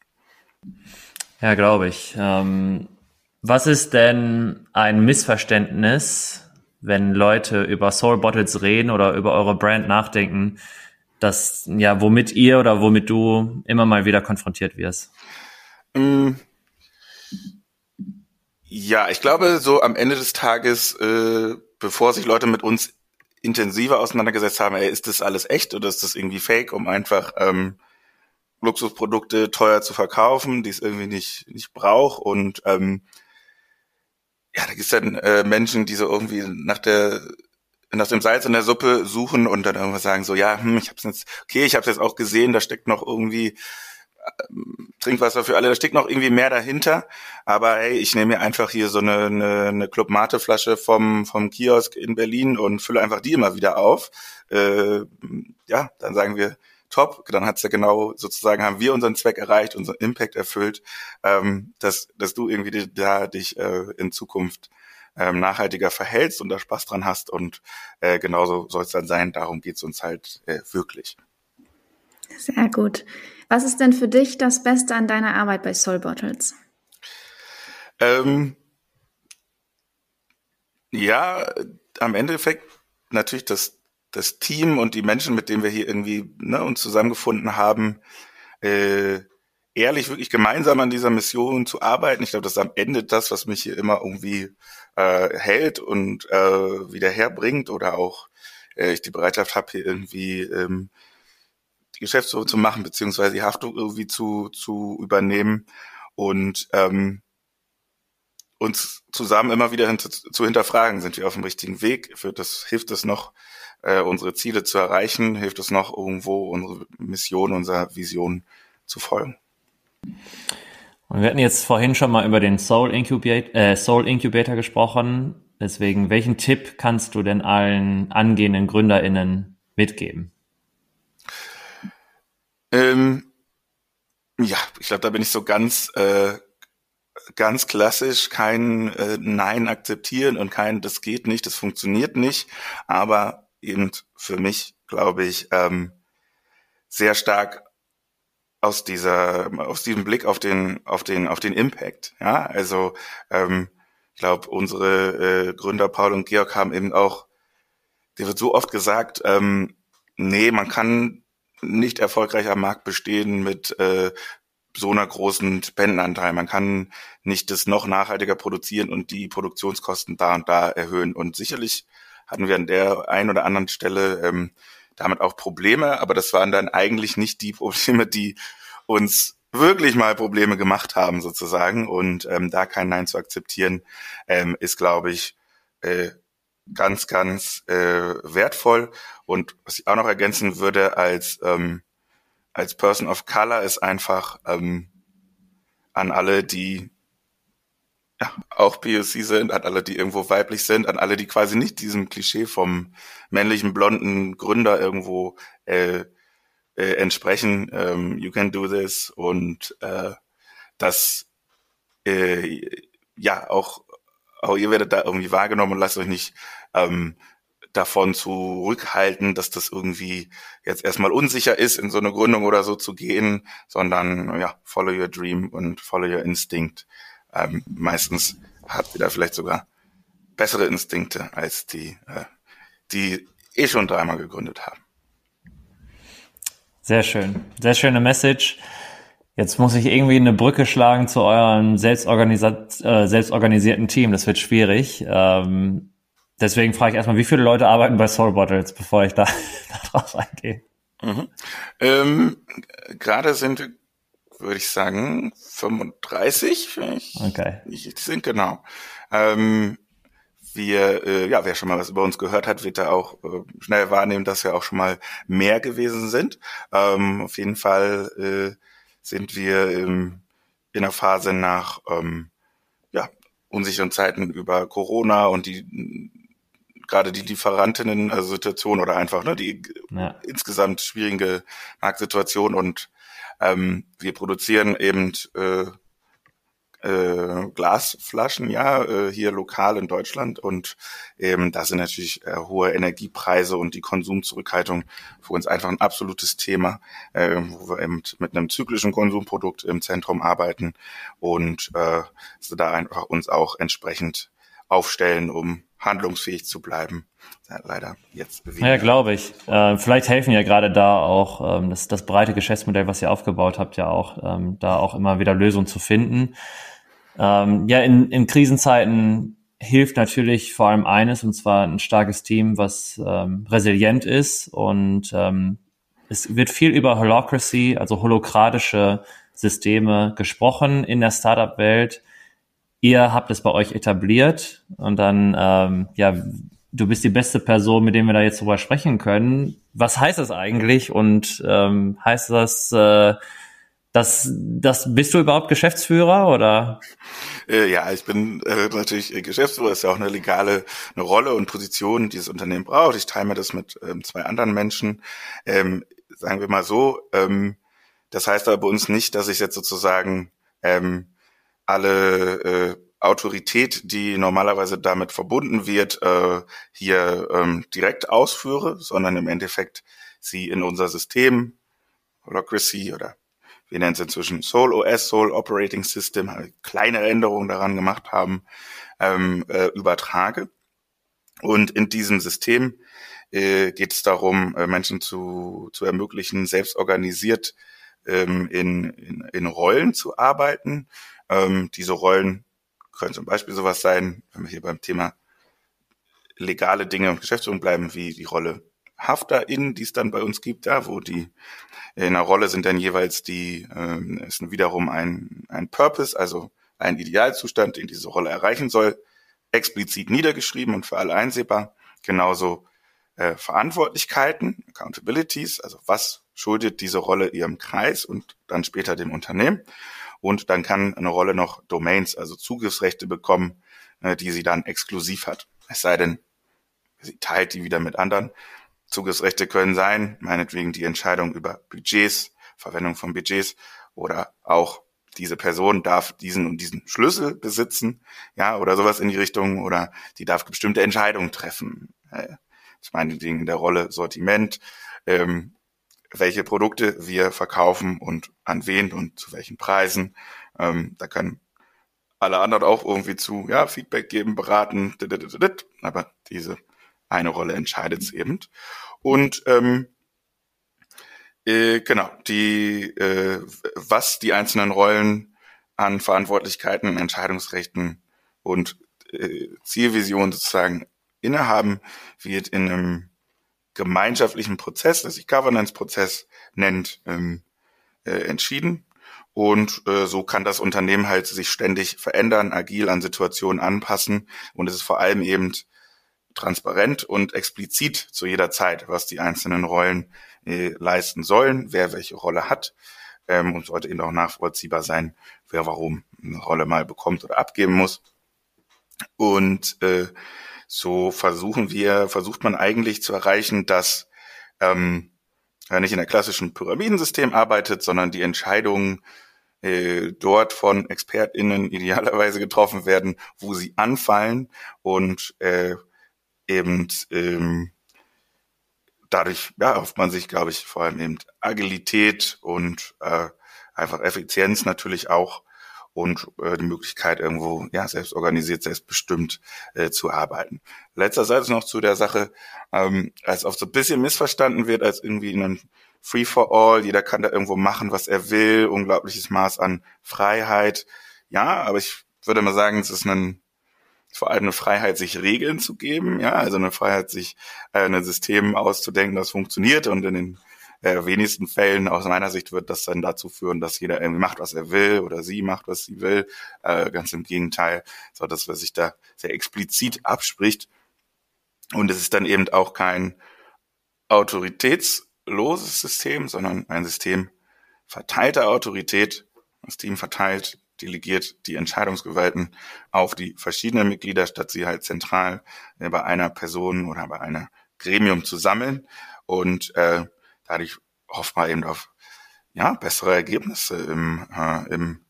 [1.43, 2.17] Ja, glaube ich.
[2.19, 2.89] Ähm,
[3.43, 6.49] was ist denn ein Missverständnis,
[6.81, 10.57] wenn Leute über Soul Bottles reden oder über eure Brand nachdenken,
[11.19, 15.13] das ja, womit ihr oder womit du immer mal wieder konfrontiert wirst?
[15.95, 16.31] Mm
[18.73, 22.95] ja, ich glaube, so am Ende des Tages, äh, bevor sich Leute mit uns
[23.43, 27.33] intensiver auseinandergesetzt haben, ey, ist das alles echt oder ist das irgendwie fake, um einfach
[27.37, 27.81] ähm,
[28.61, 32.23] Luxusprodukte teuer zu verkaufen, die es irgendwie nicht, nicht braucht.
[32.23, 33.03] Und ähm,
[34.55, 37.21] ja, da gibt's dann äh, Menschen, die so irgendwie nach der
[37.93, 40.91] nach dem Salz in der Suppe suchen und dann irgendwas sagen so, ja, hm, ich
[40.91, 43.59] hab's jetzt, okay, ich hab's jetzt auch gesehen, da steckt noch irgendwie
[45.01, 47.07] Trinkwasser für alle, da steckt noch irgendwie mehr dahinter.
[47.45, 51.27] Aber hey, ich nehme mir einfach hier so eine, eine, eine Club Mate Flasche vom,
[51.27, 54.11] vom Kiosk in Berlin und fülle einfach die immer wieder auf.
[54.51, 55.01] Äh,
[55.67, 56.57] ja, dann sagen wir,
[56.91, 60.83] top, dann hat's ja genau sozusagen, haben wir unseren Zweck erreicht, unseren Impact erfüllt,
[61.23, 64.71] ähm, dass, dass du irgendwie da dich äh, in Zukunft
[65.17, 67.63] ähm, nachhaltiger verhältst und da Spaß dran hast und
[68.01, 71.17] äh, genauso soll es dann sein, darum geht's uns halt äh, wirklich.
[72.39, 73.05] Sehr gut.
[73.49, 76.55] Was ist denn für dich das Beste an deiner Arbeit bei Soul Bottles?
[77.99, 78.57] Ähm,
[80.91, 81.53] ja,
[81.99, 82.65] am Endeffekt
[83.11, 83.79] natürlich das,
[84.11, 88.01] das Team und die Menschen, mit denen wir hier irgendwie ne, uns zusammengefunden haben,
[88.61, 89.21] äh,
[89.75, 92.23] ehrlich wirklich gemeinsam an dieser Mission zu arbeiten.
[92.23, 94.55] Ich glaube, das ist am Ende das, was mich hier immer irgendwie
[94.97, 98.29] äh, hält und äh, wieder herbringt oder auch
[98.77, 100.91] äh, ich die Bereitschaft habe, hier irgendwie ähm,
[102.01, 105.67] die Geschäftsführung zu machen, beziehungsweise die Haftung irgendwie zu, zu übernehmen
[106.15, 107.21] und ähm,
[108.59, 112.13] uns zusammen immer wieder hinter, zu hinterfragen, sind wir auf dem richtigen Weg?
[112.17, 113.33] Für das hilft es noch,
[113.83, 115.37] äh, unsere Ziele zu erreichen?
[115.37, 118.45] Hilft es noch, irgendwo unsere Mission, unserer Vision
[118.87, 119.37] zu folgen?
[121.09, 125.35] Und wir hatten jetzt vorhin schon mal über den Soul Incubator, äh, Soul Incubator gesprochen.
[125.59, 130.33] Deswegen, welchen Tipp kannst du denn allen angehenden GründerInnen mitgeben?
[132.73, 133.33] Ähm,
[134.39, 136.39] ja, ich glaube, da bin ich so ganz äh,
[137.35, 138.31] ganz klassisch.
[138.31, 142.49] Kein äh, Nein akzeptieren und kein das geht nicht, das funktioniert nicht,
[142.87, 145.93] aber eben für mich glaube ich ähm,
[146.89, 147.65] sehr stark
[148.61, 152.15] aus dieser aus diesem Blick auf den auf den auf den Impact.
[152.21, 152.95] Ja also
[153.31, 153.69] ähm,
[154.15, 157.27] ich glaube unsere äh, Gründer Paul und Georg haben eben auch
[158.19, 159.77] dir wird so oft gesagt ähm,
[160.17, 161.25] nee man kann
[161.63, 164.13] nicht erfolgreich am Markt bestehen mit äh,
[164.77, 166.33] so einer großen Spendenanteil.
[166.33, 166.93] Man kann
[167.23, 171.15] nicht das noch nachhaltiger produzieren und die Produktionskosten da und da erhöhen.
[171.15, 171.87] Und sicherlich
[172.27, 174.53] hatten wir an der einen oder anderen Stelle ähm,
[174.97, 178.37] damit auch Probleme, aber das waren dann eigentlich nicht die Probleme, die
[178.87, 181.89] uns wirklich mal Probleme gemacht haben sozusagen.
[181.89, 183.83] Und ähm, da kein Nein zu akzeptieren,
[184.29, 185.37] ähm, ist, glaube ich,
[185.81, 186.11] äh,
[186.75, 188.91] ganz, ganz äh, wertvoll.
[189.27, 191.83] Und was ich auch noch ergänzen würde als ähm,
[192.53, 194.89] als Person of Color ist einfach ähm,
[195.93, 196.91] an alle, die
[198.21, 201.81] ja, auch POC sind, an alle, die irgendwo weiblich sind, an alle, die quasi nicht
[201.81, 202.95] diesem Klischee vom
[203.31, 206.05] männlichen blonden Gründer irgendwo äh,
[206.77, 207.71] äh, entsprechen.
[207.73, 210.13] Ähm, you can do this und äh,
[210.77, 211.27] das
[212.05, 212.61] äh,
[213.17, 213.85] ja auch
[214.43, 216.35] auch ihr werdet da irgendwie wahrgenommen und lasst euch nicht
[216.75, 217.17] ähm,
[217.73, 220.29] davon zurückhalten, dass das irgendwie
[220.65, 224.93] jetzt erstmal unsicher ist, in so eine Gründung oder so zu gehen, sondern ja, follow
[224.93, 226.87] your dream und follow your instinct.
[227.33, 229.67] Ähm, meistens habt ihr da vielleicht sogar
[230.37, 232.25] bessere Instinkte als die, äh,
[232.93, 234.81] die eh schon dreimal gegründet haben.
[236.83, 237.45] Sehr schön.
[237.61, 238.59] Sehr schöne Message.
[239.37, 244.13] Jetzt muss ich irgendwie eine Brücke schlagen zu eurem selbstorganisiert, äh, selbstorganisierten Team.
[244.13, 245.05] Das wird schwierig.
[245.07, 245.93] Ähm,
[246.41, 249.27] Deswegen frage ich erstmal, wie viele Leute arbeiten bei Soul Bottles, bevor ich da
[249.93, 250.63] darauf eingehe.
[251.03, 251.29] Mhm.
[251.81, 252.37] Ähm,
[252.99, 253.71] Gerade sind,
[254.39, 256.79] würde ich sagen, 35.
[257.27, 257.61] Okay.
[257.67, 258.63] Ich, sind genau.
[259.13, 259.79] Ähm,
[260.55, 263.43] wir, äh, ja, wer schon mal was über uns gehört hat, wird da auch äh,
[263.61, 266.39] schnell wahrnehmen, dass wir auch schon mal mehr gewesen sind.
[266.73, 268.57] Ähm, auf jeden Fall äh,
[269.03, 270.21] sind wir ähm,
[270.73, 272.31] in der Phase nach ähm,
[272.93, 273.09] ja,
[273.49, 276.11] unsicheren Zeiten über Corona und die
[276.91, 280.17] gerade die Lieferantinnen-Situation oder einfach ne, die ja.
[280.27, 281.43] insgesamt schwierige
[281.81, 282.91] Marktsituation und
[283.41, 285.65] ähm, wir produzieren eben äh,
[286.83, 290.77] äh, Glasflaschen, ja, äh, hier lokal in Deutschland und
[291.19, 294.85] ähm, da sind natürlich äh, hohe Energiepreise und die Konsumzurückhaltung
[295.21, 296.81] für uns einfach ein absolutes Thema,
[297.13, 300.75] äh, wo wir eben mit einem zyklischen Konsumprodukt im Zentrum arbeiten
[301.19, 302.03] und äh,
[302.39, 304.31] so da einfach uns auch entsprechend
[304.69, 307.07] aufstellen, um handlungsfähig zu bleiben.
[307.65, 308.47] Leider jetzt.
[308.47, 308.69] Weniger.
[308.69, 309.33] Ja, glaube ich.
[309.49, 313.59] Äh, vielleicht helfen ja gerade da auch ähm, das, das breite Geschäftsmodell, was ihr aufgebaut
[313.59, 316.37] habt, ja auch, ähm, da auch immer wieder Lösungen zu finden.
[317.19, 322.57] Ähm, ja, in, in Krisenzeiten hilft natürlich vor allem eines, und zwar ein starkes Team,
[322.57, 324.49] was ähm, resilient ist.
[324.49, 325.59] Und ähm,
[326.09, 329.03] es wird viel über Holocracy, also holokratische
[329.35, 332.03] Systeme gesprochen in der Startup-Welt
[332.81, 336.15] ihr habt es bei euch etabliert und dann, ähm, ja,
[336.73, 339.61] du bist die beste Person, mit der wir da jetzt drüber sprechen können.
[339.73, 343.15] Was heißt das eigentlich und ähm, heißt das, äh,
[343.93, 346.81] das, das bist du überhaupt Geschäftsführer oder?
[347.49, 350.65] Äh, ja, ich bin äh, natürlich Geschäftsführer, ist ja auch eine legale
[350.95, 352.97] eine Rolle und Position, die das Unternehmen braucht.
[352.97, 355.03] Ich teile mir das mit ähm, zwei anderen Menschen.
[355.45, 355.85] Ähm,
[356.17, 357.57] sagen wir mal so, ähm,
[358.11, 360.31] das heißt aber bei uns nicht, dass ich jetzt sozusagen
[360.63, 361.07] ähm,
[361.71, 369.29] alle äh, Autorität, die normalerweise damit verbunden wird, äh, hier ähm, direkt ausführe, sondern im
[369.29, 369.83] Endeffekt
[370.21, 371.59] sie in unser System,
[372.27, 373.17] Holacracy oder
[373.71, 378.43] wir nennen es inzwischen Soul OS, Soul Operating System, kleine Änderungen daran gemacht haben,
[378.99, 380.51] ähm, äh, übertrage.
[381.41, 382.81] Und in diesem System
[383.31, 387.55] äh, geht es darum, äh, Menschen zu, zu ermöglichen, selbst organisiert
[388.07, 390.89] ähm, in, in, in Rollen zu arbeiten,
[391.31, 392.45] ähm, diese Rollen
[392.93, 395.15] können zum Beispiel sowas sein, wenn wir hier beim Thema
[396.37, 398.63] legale Dinge und Geschäftsführung bleiben, wie die Rolle
[398.99, 401.31] HafterInnen, die es dann bei uns gibt, ja, wo die
[401.95, 406.99] in einer Rolle sind dann jeweils die, ähm, ist wiederum ein, ein Purpose, also ein
[406.99, 409.03] Idealzustand, den diese Rolle erreichen soll,
[409.53, 411.75] explizit niedergeschrieben und für alle einsehbar.
[412.03, 412.67] Genauso
[413.17, 419.63] äh, Verantwortlichkeiten, Accountabilities, also was schuldet diese Rolle ihrem Kreis und dann später dem Unternehmen.
[420.21, 423.63] Und dann kann eine Rolle noch Domains, also Zugriffsrechte bekommen,
[424.01, 425.49] äh, die sie dann exklusiv hat.
[425.69, 426.19] Es sei denn,
[427.01, 428.31] sie teilt die wieder mit anderen.
[428.87, 433.57] Zugriffsrechte können sein, meinetwegen die Entscheidung über Budgets, Verwendung von Budgets
[433.95, 434.83] oder auch
[435.17, 438.01] diese Person darf diesen und diesen Schlüssel besitzen,
[438.37, 441.95] ja, oder sowas in die Richtung, oder die darf bestimmte Entscheidungen treffen.
[442.11, 442.35] Äh,
[442.83, 444.61] ich meine, in der Rolle Sortiment,
[445.07, 445.57] ähm,
[446.13, 450.17] welche Produkte wir verkaufen und an wen und zu welchen Preisen.
[450.59, 451.41] Ähm, da können
[452.19, 454.95] alle anderen auch irgendwie zu, ja, Feedback geben, beraten,
[455.81, 456.59] aber diese
[457.09, 458.41] eine Rolle entscheidet es eben.
[459.03, 459.89] Und ähm,
[461.47, 463.41] äh, genau, die, äh,
[463.75, 465.37] was die einzelnen Rollen
[465.77, 468.03] an Verantwortlichkeiten, Entscheidungsrechten
[468.43, 468.79] und
[469.13, 470.87] äh, Zielvisionen sozusagen
[471.23, 471.81] innehaben,
[472.21, 473.11] wird in einem
[473.81, 477.43] gemeinschaftlichen Prozess, das sich Governance-Prozess nennt, ähm,
[478.05, 478.85] äh, entschieden.
[479.33, 484.29] Und äh, so kann das Unternehmen halt sich ständig verändern, agil an Situationen anpassen.
[484.53, 485.53] Und es ist vor allem eben
[486.35, 490.13] transparent und explizit zu jeder Zeit, was die einzelnen Rollen
[490.45, 492.75] äh, leisten sollen, wer welche Rolle hat
[493.29, 495.17] ähm, und sollte eben auch nachvollziehbar sein,
[495.49, 498.03] wer warum eine Rolle mal bekommt oder abgeben muss.
[499.17, 500.07] Und äh,
[500.73, 504.09] so versuchen wir, versucht man eigentlich zu erreichen, dass
[504.61, 505.11] ähm,
[505.69, 509.05] er nicht in der klassischen Pyramidensystem arbeitet, sondern die Entscheidungen
[509.63, 514.49] äh, dort von ExpertInnen idealerweise getroffen werden, wo sie anfallen
[514.83, 515.75] und äh,
[516.47, 517.73] eben ähm,
[519.11, 523.29] dadurch ja, hofft man sich, glaube ich, vor allem eben Agilität und äh,
[523.75, 525.43] einfach Effizienz natürlich auch
[526.01, 529.41] und äh, die Möglichkeit irgendwo ja selbst organisiert, selbstbestimmt
[529.75, 530.61] äh, zu arbeiten.
[530.95, 532.33] Letzter Satz noch zu der Sache,
[532.73, 535.61] ähm, als oft so ein bisschen missverstanden wird, als irgendwie in einem
[536.01, 540.87] Free for All, jeder kann da irgendwo machen, was er will, unglaubliches Maß an Freiheit.
[541.29, 543.43] Ja, aber ich würde mal sagen, es ist ein
[544.13, 547.37] vor allem eine Freiheit, sich Regeln zu geben, ja, also eine Freiheit, sich
[547.73, 550.39] äh, ein System auszudenken, das funktioniert und in den
[550.83, 554.41] äh, wenigsten Fällen aus meiner Sicht wird das dann dazu führen, dass jeder irgendwie macht,
[554.41, 556.27] was er will oder sie macht, was sie will.
[556.63, 560.69] Äh, ganz im Gegenteil, so dass man sich da sehr explizit abspricht.
[561.75, 563.15] Und es ist dann eben auch kein
[564.09, 567.31] autoritätsloses System, sondern ein System
[567.87, 569.27] verteilter Autorität.
[569.63, 572.57] Das Team verteilt delegiert die Entscheidungsgewalten
[572.91, 575.43] auf die verschiedenen Mitglieder, statt sie halt zentral
[575.79, 578.87] äh, bei einer Person oder bei einer Gremium zu sammeln.
[579.27, 580.07] Und äh,
[580.51, 581.91] dadurch hofft man eben auf
[582.53, 585.01] ja, bessere Ergebnisse im, äh, im,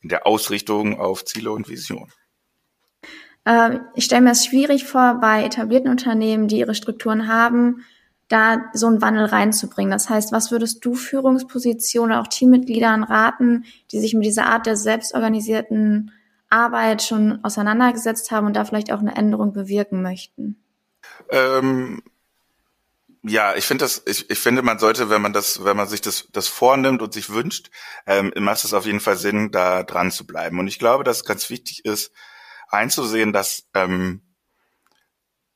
[0.00, 2.12] in der Ausrichtung auf Ziele und Vision.
[3.46, 7.84] Ähm, ich stelle mir es schwierig vor, bei etablierten Unternehmen, die ihre Strukturen haben,
[8.28, 9.90] da so einen Wandel reinzubringen.
[9.90, 14.76] Das heißt, was würdest du Führungspositionen, auch Teammitgliedern raten, die sich mit dieser Art der
[14.76, 16.10] selbstorganisierten
[16.50, 20.56] Arbeit schon auseinandergesetzt haben und da vielleicht auch eine Änderung bewirken möchten?
[21.30, 22.02] Ähm,
[23.26, 26.02] ja, ich finde das, ich, ich finde, man sollte, wenn man das, wenn man sich
[26.02, 27.70] das, das vornimmt und sich wünscht,
[28.06, 30.58] ähm, macht es auf jeden Fall Sinn, da dran zu bleiben.
[30.58, 32.12] Und ich glaube, dass es ganz wichtig ist,
[32.68, 34.22] einzusehen, dass ähm,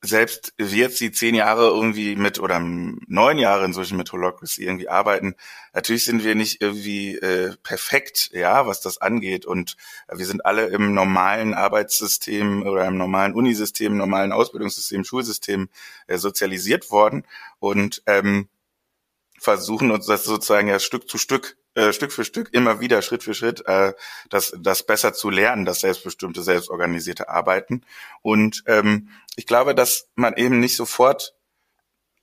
[0.01, 4.87] selbst wir jetzt die zehn Jahre irgendwie mit oder neun Jahre inzwischen mit Holocracy irgendwie
[4.87, 5.35] arbeiten,
[5.73, 9.45] natürlich sind wir nicht irgendwie äh, perfekt, ja, was das angeht.
[9.45, 9.75] Und
[10.11, 15.69] wir sind alle im normalen Arbeitssystem oder im normalen Unisystem, normalen Ausbildungssystem, Schulsystem
[16.07, 17.25] äh, sozialisiert worden
[17.59, 18.47] und ähm,
[19.37, 23.23] versuchen uns das sozusagen ja Stück zu Stück äh, Stück für Stück immer wieder Schritt
[23.23, 23.93] für Schritt äh,
[24.29, 27.83] das, das besser zu lernen, das selbstbestimmte, selbstorganisierte Arbeiten.
[28.21, 31.35] Und ähm, ich glaube, dass man eben nicht sofort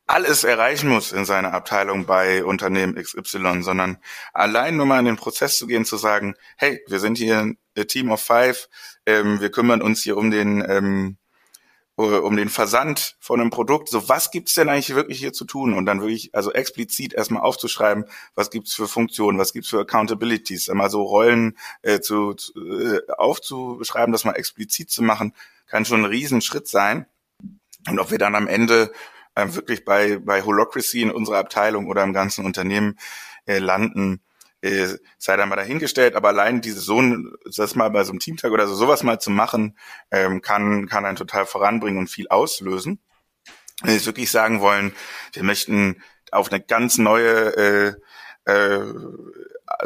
[0.06, 3.98] alles erreichen muss in seiner Abteilung bei Unternehmen XY, sondern
[4.32, 7.58] allein nur mal in den Prozess zu gehen, zu sagen, hey, wir sind hier ein
[7.88, 8.68] Team of Five,
[9.04, 11.25] ähm, wir kümmern uns hier um den ähm, äh,
[11.96, 13.88] um den Versand von einem Produkt.
[13.88, 15.72] So, was gibt's denn eigentlich wirklich hier zu tun?
[15.72, 18.04] Und dann wirklich, also explizit erstmal aufzuschreiben,
[18.34, 23.00] was gibt's für Funktionen, was gibt's für Accountabilities, einmal so Rollen äh, zu, zu äh,
[23.16, 25.32] aufzuschreiben, das mal explizit zu machen,
[25.66, 27.06] kann schon ein Riesenschritt sein.
[27.88, 28.92] Und ob wir dann am Ende
[29.34, 32.98] äh, wirklich bei, bei Holocracy in unserer Abteilung oder im ganzen Unternehmen
[33.46, 34.20] äh, landen,
[34.66, 37.02] äh, sei dann mal dahingestellt, aber allein diese so
[37.56, 39.78] das mal bei so einem Teamtag oder so sowas mal zu machen,
[40.10, 43.00] ähm, kann kann einen total voranbringen und viel auslösen.
[43.82, 44.92] Wenn wir wirklich sagen wollen,
[45.32, 46.02] wir möchten
[46.32, 47.96] auf eine ganz neue
[48.46, 48.94] äh, äh,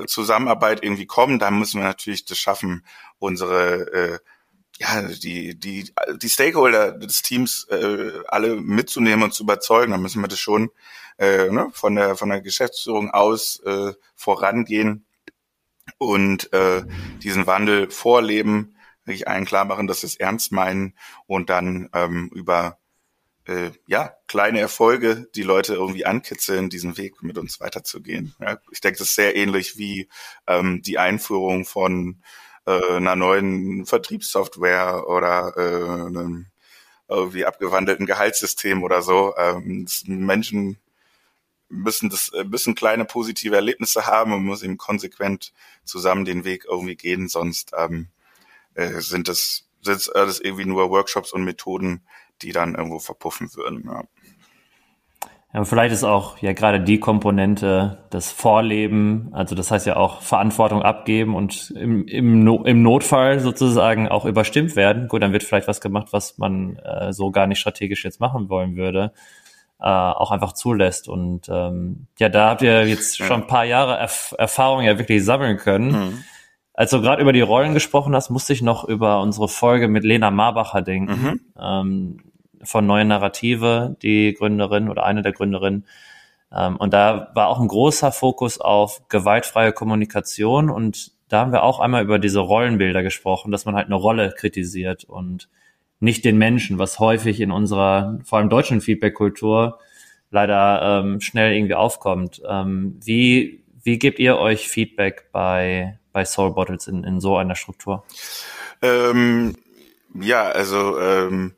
[0.06, 2.84] Zusammenarbeit irgendwie kommen, dann müssen wir natürlich das schaffen,
[3.18, 4.18] unsere äh,
[4.78, 10.22] ja, die, die, die Stakeholder des Teams äh, alle mitzunehmen und zu überzeugen, dann müssen
[10.22, 10.70] wir das schon
[11.20, 15.04] äh, ne, von der von der Geschäftsführung aus äh, vorangehen
[15.98, 16.82] und äh,
[17.22, 20.94] diesen Wandel vorleben, wirklich allen klar machen, dass sie es ernst meinen
[21.26, 22.78] und dann ähm, über
[23.46, 28.34] äh, ja, kleine Erfolge, die Leute irgendwie ankitzeln, diesen Weg mit uns weiterzugehen.
[28.40, 30.08] Ja, ich denke, das ist sehr ähnlich wie
[30.46, 32.22] ähm, die Einführung von
[32.66, 36.46] äh, einer neuen Vertriebssoftware oder äh, einem
[37.08, 39.34] irgendwie abgewandelten Gehaltssystem oder so.
[39.36, 40.78] Ähm, Menschen
[41.70, 45.52] müssen das äh, müssen kleine positive Erlebnisse haben und muss eben konsequent
[45.84, 48.08] zusammen den Weg irgendwie gehen, sonst ähm,
[48.74, 52.02] äh, sind das sind alles irgendwie nur Workshops und Methoden,
[52.42, 53.84] die dann irgendwo verpuffen würden.
[53.86, 54.04] Ja.
[55.52, 60.22] Ja, vielleicht ist auch ja gerade die Komponente das Vorleben, also das heißt ja auch
[60.22, 65.08] Verantwortung abgeben und im, im, no im Notfall sozusagen auch überstimmt werden.
[65.08, 68.48] Gut, dann wird vielleicht was gemacht, was man äh, so gar nicht strategisch jetzt machen
[68.48, 69.12] wollen würde,
[69.80, 71.08] äh, auch einfach zulässt.
[71.08, 75.24] Und ähm, ja, da habt ihr jetzt schon ein paar Jahre Erf Erfahrung ja wirklich
[75.24, 75.90] sammeln können.
[75.90, 76.24] Mhm.
[76.74, 80.04] Als du gerade über die Rollen gesprochen hast, musste ich noch über unsere Folge mit
[80.04, 81.22] Lena Marbacher denken.
[81.22, 81.40] Mhm.
[81.60, 82.16] Ähm,
[82.62, 85.86] von Neue Narrative, die Gründerin oder eine der Gründerinnen.
[86.54, 91.62] Ähm, und da war auch ein großer Fokus auf gewaltfreie Kommunikation und da haben wir
[91.62, 95.48] auch einmal über diese Rollenbilder gesprochen, dass man halt eine Rolle kritisiert und
[96.00, 99.78] nicht den Menschen, was häufig in unserer, vor allem deutschen Feedback-Kultur
[100.30, 102.40] leider ähm, schnell irgendwie aufkommt.
[102.48, 107.54] Ähm, wie, wie gebt ihr euch Feedback bei, bei Soul Bottles in, in so einer
[107.54, 108.04] Struktur?
[108.80, 109.54] Ähm,
[110.14, 111.54] ja, also ähm,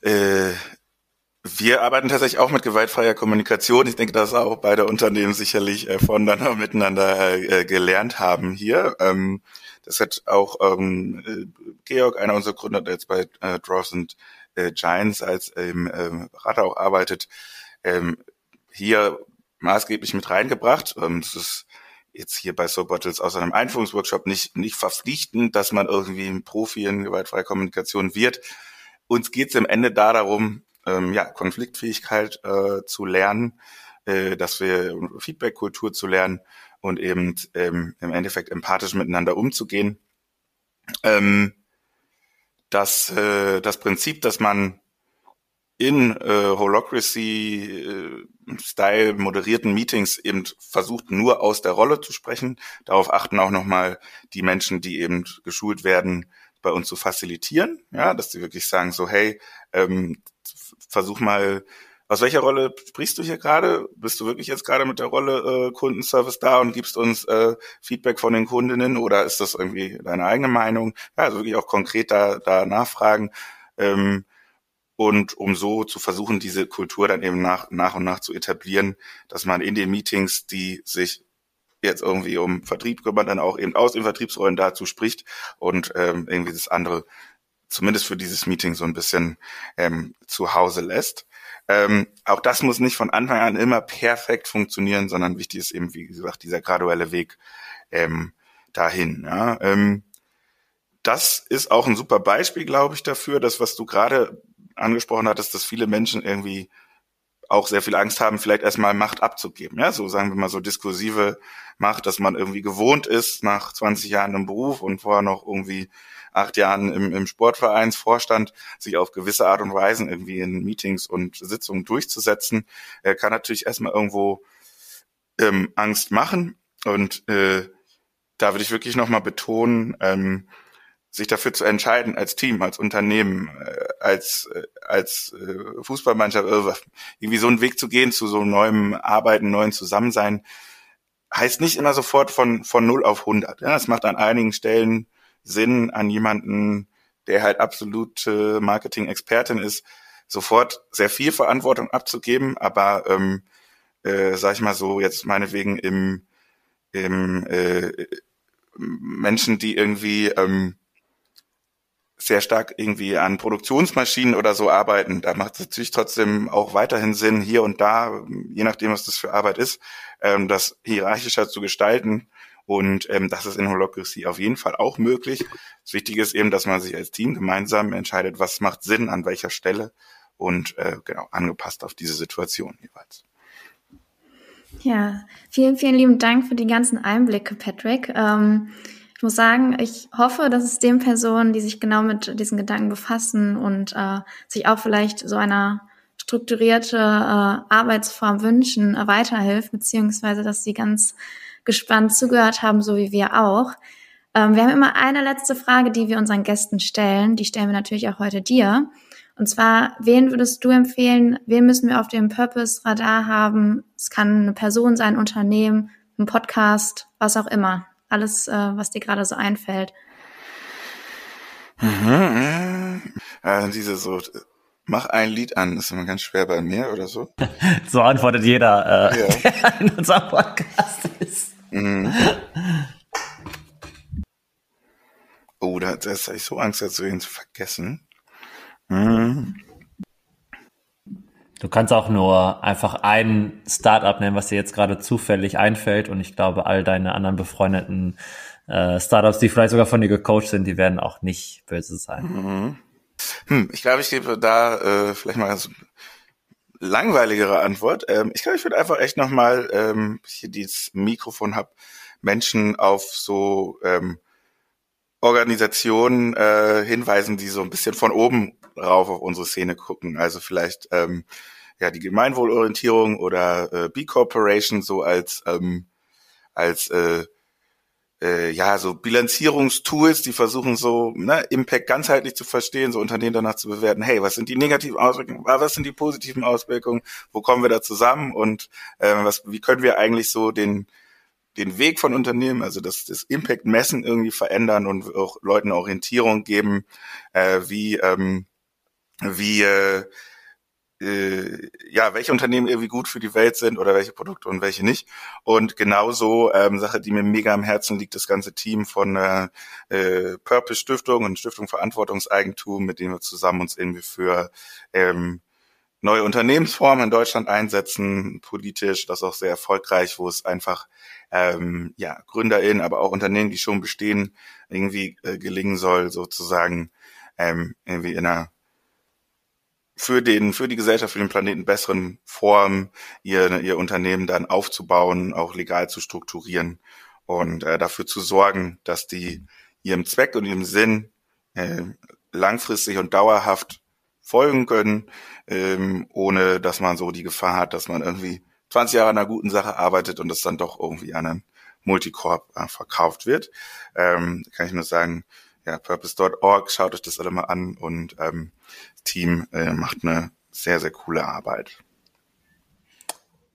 [0.00, 0.50] äh,
[1.42, 3.86] wir arbeiten tatsächlich auch mit gewaltfreier Kommunikation.
[3.86, 8.96] Ich denke, dass auch beide Unternehmen sicherlich äh, voneinander miteinander äh, gelernt haben hier.
[9.00, 9.40] Ähm,
[9.90, 14.16] das hat auch ähm, äh, Georg, einer unserer Gründer, der jetzt bei äh, Draws and
[14.54, 17.26] äh, Giants als ähm, ähm, Berater auch arbeitet,
[17.82, 18.16] ähm,
[18.72, 19.18] hier
[19.58, 20.94] maßgeblich mit reingebracht.
[20.96, 21.66] Ähm, das ist
[22.12, 26.44] jetzt hier bei Soul Bottles aus einem Einführungsworkshop nicht, nicht verpflichtend, dass man irgendwie ein
[26.44, 28.40] Profi in gewaltfreier Kommunikation wird.
[29.08, 33.60] Uns geht es im Ende da darum, ähm, ja, Konfliktfähigkeit äh, zu lernen,
[34.06, 36.40] äh, dass wir Feedback-Kultur zu lernen
[36.80, 39.98] und eben ähm, im Endeffekt empathisch miteinander umzugehen.
[41.02, 41.54] Ähm,
[42.70, 44.80] das, äh, das Prinzip, dass man
[45.76, 52.60] in äh, Holocracy-Style moderierten Meetings eben versucht, nur aus der Rolle zu sprechen.
[52.84, 53.98] Darauf achten auch nochmal
[54.34, 56.30] die Menschen, die eben geschult werden,
[56.62, 59.40] bei uns zu facilitieren, ja, dass die wirklich sagen so, hey,
[59.72, 60.22] ähm,
[60.88, 61.64] versuch mal,
[62.10, 63.88] aus welcher Rolle sprichst du hier gerade?
[63.94, 67.54] Bist du wirklich jetzt gerade mit der Rolle äh, Kundenservice da und gibst uns äh,
[67.80, 70.94] Feedback von den Kundinnen oder ist das irgendwie deine eigene Meinung?
[71.16, 73.30] Ja, also wirklich auch konkret da, da nachfragen.
[73.78, 74.24] Ähm,
[74.96, 78.96] und um so zu versuchen, diese Kultur dann eben nach, nach und nach zu etablieren,
[79.28, 81.22] dass man in den Meetings, die sich
[81.80, 85.24] jetzt irgendwie um Vertrieb kümmert, dann auch eben aus den Vertriebsrollen dazu spricht
[85.60, 87.04] und ähm, irgendwie das andere
[87.68, 89.38] zumindest für dieses Meeting so ein bisschen
[89.76, 91.24] ähm, zu Hause lässt.
[91.70, 95.94] Ähm, auch das muss nicht von Anfang an immer perfekt funktionieren, sondern wichtig ist eben,
[95.94, 97.38] wie gesagt, dieser graduelle Weg
[97.92, 98.32] ähm,
[98.72, 99.22] dahin.
[99.24, 99.56] Ja.
[99.60, 100.02] Ähm,
[101.04, 104.42] das ist auch ein super Beispiel, glaube ich, dafür, dass was du gerade
[104.74, 106.68] angesprochen hattest, dass viele Menschen irgendwie
[107.50, 109.78] auch sehr viel Angst haben, vielleicht erstmal Macht abzugeben.
[109.78, 111.38] Ja, so sagen wir mal so diskursive
[111.78, 115.88] Macht, dass man irgendwie gewohnt ist nach 20 Jahren im Beruf und vorher noch irgendwie
[116.32, 121.36] acht Jahren im, im Sportvereinsvorstand, sich auf gewisse Art und Weisen irgendwie in Meetings und
[121.36, 122.66] Sitzungen durchzusetzen,
[123.02, 124.44] äh, kann natürlich erstmal irgendwo
[125.40, 126.56] ähm, Angst machen.
[126.84, 127.68] Und äh,
[128.38, 130.48] da würde ich wirklich nochmal betonen, ähm,
[131.10, 136.86] sich dafür zu entscheiden, als Team, als Unternehmen, äh, als, äh, als äh, Fußballmannschaft,
[137.18, 140.44] irgendwie so einen Weg zu gehen zu so neuem Arbeiten, neuen Zusammensein,
[141.34, 143.60] heißt nicht immer sofort von, von 0 auf 100.
[143.60, 145.06] Ja, es macht an einigen Stellen
[145.42, 146.88] Sinn, an jemanden,
[147.26, 149.84] der halt absolute Marketing-Expertin ist,
[150.26, 153.42] sofort sehr viel Verantwortung abzugeben, aber ähm,
[154.04, 156.26] äh, sag ich mal so, jetzt meinetwegen im,
[156.92, 157.92] im äh,
[158.76, 160.76] Menschen, die irgendwie ähm,
[162.20, 167.14] sehr stark irgendwie an Produktionsmaschinen oder so arbeiten, da macht es natürlich trotzdem auch weiterhin
[167.14, 169.80] Sinn, hier und da, je nachdem, was das für Arbeit ist,
[170.20, 172.28] ähm, das hierarchischer zu gestalten.
[172.66, 175.44] Und ähm, das ist in Holocracy auf jeden Fall auch möglich.
[175.82, 179.24] Das Wichtige ist eben, dass man sich als Team gemeinsam entscheidet, was macht Sinn an
[179.24, 179.92] welcher Stelle
[180.36, 183.24] und äh, genau angepasst auf diese Situation jeweils.
[184.82, 188.08] Ja, vielen, vielen lieben Dank für die ganzen Einblicke, Patrick.
[188.14, 188.72] Ähm
[189.20, 192.88] ich muss sagen, ich hoffe, dass es den Personen, die sich genau mit diesen Gedanken
[192.88, 195.82] befassen und äh, sich auch vielleicht so einer
[196.16, 197.00] strukturierte äh,
[197.68, 201.14] Arbeitsform wünschen, äh, weiterhilft, beziehungsweise dass sie ganz
[201.66, 203.72] gespannt zugehört haben, so wie wir auch.
[204.32, 207.36] Ähm, wir haben immer eine letzte Frage, die wir unseren Gästen stellen.
[207.36, 208.88] Die stellen wir natürlich auch heute dir.
[209.36, 213.84] Und zwar, wen würdest du empfehlen, wen müssen wir auf dem Purpose-Radar haben?
[213.98, 217.86] Es kann eine Person sein, ein Unternehmen, ein Podcast, was auch immer.
[218.10, 219.94] Alles, äh, was dir gerade so einfällt.
[221.80, 224.20] Mhm, äh, diese so,
[224.84, 227.32] mach ein Lied an, ist immer ganz schwer bei mir oder so.
[227.88, 229.50] so antwortet jeder, äh, ja.
[229.62, 231.54] der in unserem Podcast ist.
[231.70, 232.12] Mhm.
[235.60, 238.06] Oh, da, da habe ich so Angst dazu, ihn zu vergessen.
[238.88, 239.54] Mhm.
[241.60, 246.08] Du kannst auch nur einfach ein Startup nennen, was dir jetzt gerade zufällig einfällt.
[246.08, 248.18] Und ich glaube, all deine anderen befreundeten
[248.66, 252.24] äh, Startups, die vielleicht sogar von dir gecoacht sind, die werden auch nicht böse sein.
[252.24, 252.78] Mhm.
[253.48, 255.68] Hm, ich glaube, ich gebe da äh, vielleicht mal ganz
[256.78, 258.04] langweiligere Antwort.
[258.08, 261.74] Ähm, ich glaube, ich würde einfach echt nochmal, ähm, hier dieses Mikrofon hab,
[262.22, 264.18] Menschen auf so ähm,
[265.20, 270.16] Organisationen äh, hinweisen, die so ein bisschen von oben rauf auf unsere Szene gucken.
[270.16, 271.24] Also vielleicht ähm,
[271.80, 275.86] ja die Gemeinwohlorientierung oder äh, B Corporation so als ähm,
[276.54, 277.24] als äh,
[278.22, 283.54] äh, ja so Bilanzierungstools, die versuchen so ne, Impact ganzheitlich zu verstehen, so Unternehmen danach
[283.54, 284.02] zu bewerten.
[284.02, 285.44] Hey, was sind die negativen Auswirkungen?
[285.44, 287.02] Was sind die positiven Auswirkungen?
[287.32, 288.34] Wo kommen wir da zusammen?
[288.34, 288.68] Und
[288.98, 290.86] äh, was wie können wir eigentlich so den
[291.56, 296.44] den Weg von Unternehmen, also das, das Impact messen irgendwie verändern und auch Leuten Orientierung
[296.44, 296.84] geben,
[297.32, 298.46] äh, wie ähm,
[299.20, 300.04] wie äh,
[301.00, 304.84] äh, ja, welche Unternehmen irgendwie gut für die Welt sind oder welche Produkte und welche
[304.84, 305.08] nicht.
[305.44, 309.48] Und genauso ähm, Sache, die mir mega am Herzen liegt, das ganze Team von äh,
[309.88, 314.50] äh, Purpose Stiftung und Stiftung Verantwortungseigentum, mit denen wir zusammen uns irgendwie für
[314.92, 315.40] ähm,
[316.02, 320.88] neue Unternehmensformen in Deutschland einsetzen, politisch, das auch sehr erfolgreich, wo es einfach
[321.30, 324.36] ähm, ja GründerInnen, aber auch Unternehmen, die schon bestehen,
[324.68, 326.90] irgendwie äh, gelingen soll, sozusagen
[327.38, 328.50] ähm, irgendwie in einer
[330.00, 332.88] für den, für die Gesellschaft, für den Planeten besseren Form
[333.22, 336.80] ihr, ihr Unternehmen dann aufzubauen, auch legal zu strukturieren
[337.26, 339.44] und äh, dafür zu sorgen, dass die
[339.82, 341.12] ihrem Zweck und ihrem Sinn
[341.52, 341.82] äh,
[342.32, 343.82] langfristig und dauerhaft
[344.22, 345.10] folgen können,
[345.46, 349.28] ähm, ohne dass man so die Gefahr hat, dass man irgendwie 20 Jahre an einer
[349.28, 351.44] guten Sache arbeitet und das dann doch irgendwie an einen
[351.84, 353.50] Multicorp äh, verkauft wird.
[353.94, 355.24] Ähm, kann ich nur sagen,
[355.66, 358.52] ja, purpose.org, schaut euch das alle mal an und ähm,
[359.04, 361.78] Team äh, macht eine sehr, sehr coole Arbeit.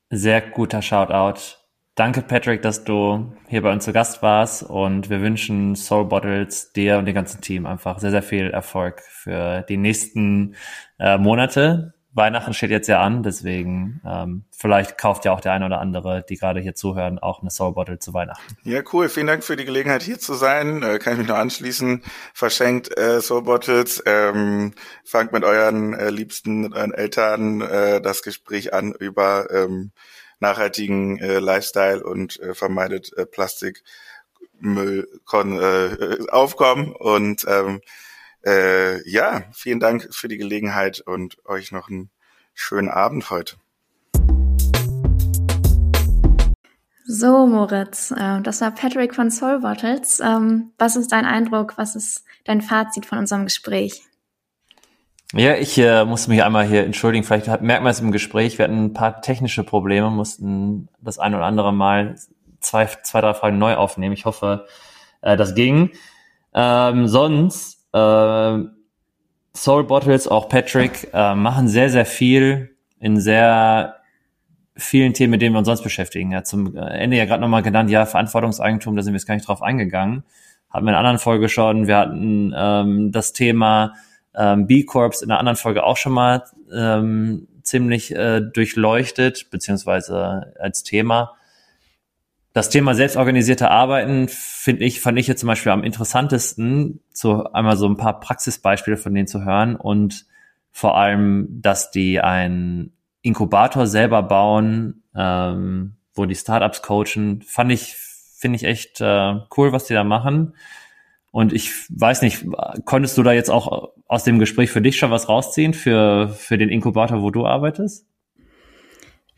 [0.09, 1.57] Sehr guter Shoutout.
[1.95, 6.73] Danke, Patrick, dass du hier bei uns zu Gast warst und wir wünschen Soul Bottles
[6.73, 10.55] dir und dem ganzen Team einfach sehr, sehr viel Erfolg für die nächsten
[10.99, 11.94] äh, Monate.
[12.15, 16.23] Weihnachten steht jetzt ja an, deswegen ähm, vielleicht kauft ja auch der eine oder andere,
[16.27, 18.57] die gerade hier zuhören, auch eine Soul Bottle zu Weihnachten.
[18.63, 19.09] Ja, cool.
[19.09, 20.81] Vielen Dank für die Gelegenheit, hier zu sein.
[20.81, 22.03] Äh, kann ich mich noch anschließen.
[22.33, 24.01] Verschenkt äh, Soul Bottles.
[24.05, 29.91] Ähm, fangt mit euren äh, liebsten äh, Eltern äh, das Gespräch an über ähm,
[30.39, 36.93] nachhaltigen äh, Lifestyle und äh, vermeidet äh, Plastikmüll äh, aufkommen.
[36.93, 37.81] Und ähm,
[38.45, 42.09] äh, ja, vielen Dank für die Gelegenheit und euch noch einen
[42.53, 43.55] schönen Abend heute.
[47.07, 50.19] So, Moritz, äh, das war Patrick von Soul Bottles.
[50.19, 51.77] Ähm, was ist dein Eindruck?
[51.77, 54.01] Was ist dein Fazit von unserem Gespräch?
[55.33, 57.23] Ja, ich äh, musste mich einmal hier entschuldigen.
[57.23, 58.57] Vielleicht merkt man es im Gespräch.
[58.57, 62.15] Wir hatten ein paar technische Probleme, mussten das ein oder andere Mal
[62.59, 64.13] zwei, zwei drei Fragen neu aufnehmen.
[64.13, 64.65] Ich hoffe,
[65.21, 65.91] äh, das ging.
[66.53, 67.74] Ähm, sonst
[69.55, 73.95] Soul Bottles, auch Patrick, äh, machen sehr, sehr viel in sehr
[74.75, 76.31] vielen Themen, mit denen wir uns sonst beschäftigen.
[76.31, 79.47] Ja, zum Ende ja gerade nochmal genannt, ja, Verantwortungseigentum, da sind wir jetzt gar nicht
[79.47, 80.23] drauf eingegangen.
[80.69, 81.87] Hatten wir in einer anderen Folge schon.
[81.87, 83.93] Wir hatten ähm, das Thema
[84.35, 86.43] ähm, B-Corps in einer anderen Folge auch schon mal
[86.73, 91.35] ähm, ziemlich äh, durchleuchtet, beziehungsweise als Thema.
[92.55, 97.75] Das Thema selbstorganisierte Arbeiten finde ich, fand ich jetzt zum Beispiel am interessantesten, so einmal
[97.75, 100.25] so ein paar Praxisbeispiele von denen zu hören und
[100.71, 107.97] vor allem, dass die einen Inkubator selber bauen, ähm, wo die Startups coachen, fand ich,
[108.37, 110.53] finde ich echt äh, cool, was die da machen.
[111.31, 112.45] Und ich weiß nicht,
[112.85, 116.57] konntest du da jetzt auch aus dem Gespräch für dich schon was rausziehen für, für
[116.57, 118.07] den Inkubator, wo du arbeitest?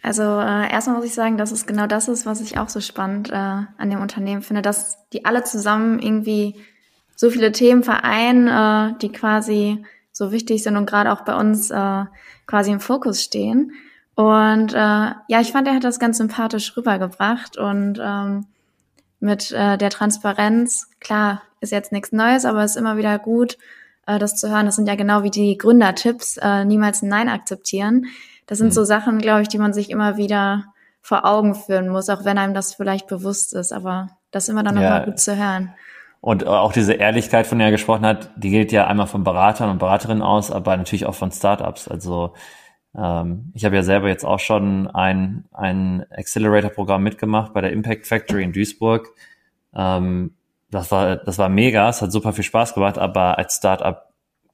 [0.01, 2.79] Also äh, erstmal muss ich sagen, dass es genau das ist, was ich auch so
[2.79, 6.55] spannend äh, an dem Unternehmen finde, dass die alle zusammen irgendwie
[7.15, 11.71] so viele Themen vereinen, äh, die quasi so wichtig sind und gerade auch bei uns
[11.71, 12.05] äh,
[12.45, 13.73] quasi im Fokus stehen.
[14.15, 18.47] Und äh, ja, ich fand, er hat das ganz sympathisch rübergebracht und ähm,
[19.19, 23.57] mit äh, der Transparenz, klar, ist jetzt nichts Neues, aber es ist immer wieder gut,
[24.05, 24.65] äh, das zu hören.
[24.65, 28.07] Das sind ja genau wie die Gründertipps, äh, niemals ein Nein akzeptieren.
[28.47, 28.71] Das sind mhm.
[28.71, 30.65] so Sachen, glaube ich, die man sich immer wieder
[31.01, 33.71] vor Augen führen muss, auch wenn einem das vielleicht bewusst ist.
[33.71, 34.81] Aber das ist immer dann ja.
[34.81, 35.73] nochmal gut zu hören.
[36.19, 39.69] Und auch diese Ehrlichkeit, von der er gesprochen hat, die gilt ja einmal von Beratern
[39.69, 41.87] und Beraterinnen aus, aber natürlich auch von Startups.
[41.87, 42.33] Also
[42.97, 48.07] ähm, ich habe ja selber jetzt auch schon ein, ein Accelerator-Programm mitgemacht bei der Impact
[48.07, 49.09] Factory in Duisburg.
[49.75, 50.33] Ähm,
[50.69, 54.06] das war, das war mega, es hat super viel Spaß gemacht, aber als Startup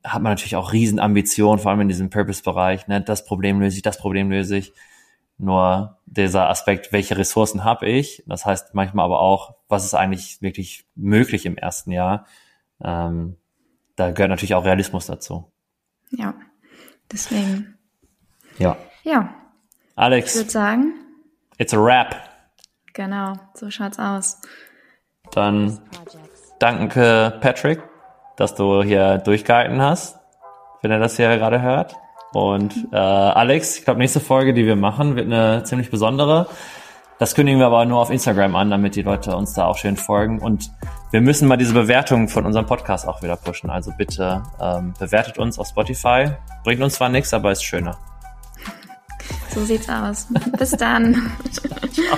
[0.04, 2.88] hat man natürlich auch riesen Ambitionen, vor allem in diesem Purpose-Bereich.
[2.88, 3.01] Ne?
[3.01, 4.74] Das Problem löse ich, das Problem löse ich.
[5.38, 8.24] Nur dieser Aspekt, welche Ressourcen habe ich?
[8.28, 12.26] Das heißt manchmal aber auch, was ist eigentlich wirklich möglich im ersten Jahr?
[12.82, 13.38] Ähm,
[13.95, 15.51] da gehört natürlich auch Realismus dazu.
[16.12, 16.36] Ja,
[17.12, 17.78] deswegen.
[18.60, 18.78] Ja.
[19.04, 19.34] Ja.
[19.95, 20.32] Alex.
[20.32, 20.93] Ich würde sagen.
[21.58, 22.16] It's a wrap.
[22.93, 24.39] Genau, so schaut's aus.
[25.32, 25.80] Dann
[26.60, 27.82] danke Patrick,
[28.36, 30.19] dass du hier durchgehalten hast,
[30.81, 31.95] wenn er das hier gerade hört.
[32.34, 36.47] Und äh, Alex, ich glaube, nächste Folge, die wir machen, wird eine ziemlich besondere.
[37.19, 39.97] Das kündigen wir aber nur auf Instagram an, damit die Leute uns da auch schön
[39.97, 40.39] folgen.
[40.39, 40.71] Und
[41.11, 43.69] wir müssen mal diese Bewertung von unserem Podcast auch wieder pushen.
[43.69, 46.31] Also bitte ähm, bewertet uns auf Spotify.
[46.63, 47.97] Bringt uns zwar nichts, aber ist schöner.
[49.53, 50.27] So sieht's aus.
[50.57, 51.31] Bis dann.
[51.91, 52.17] Ciao.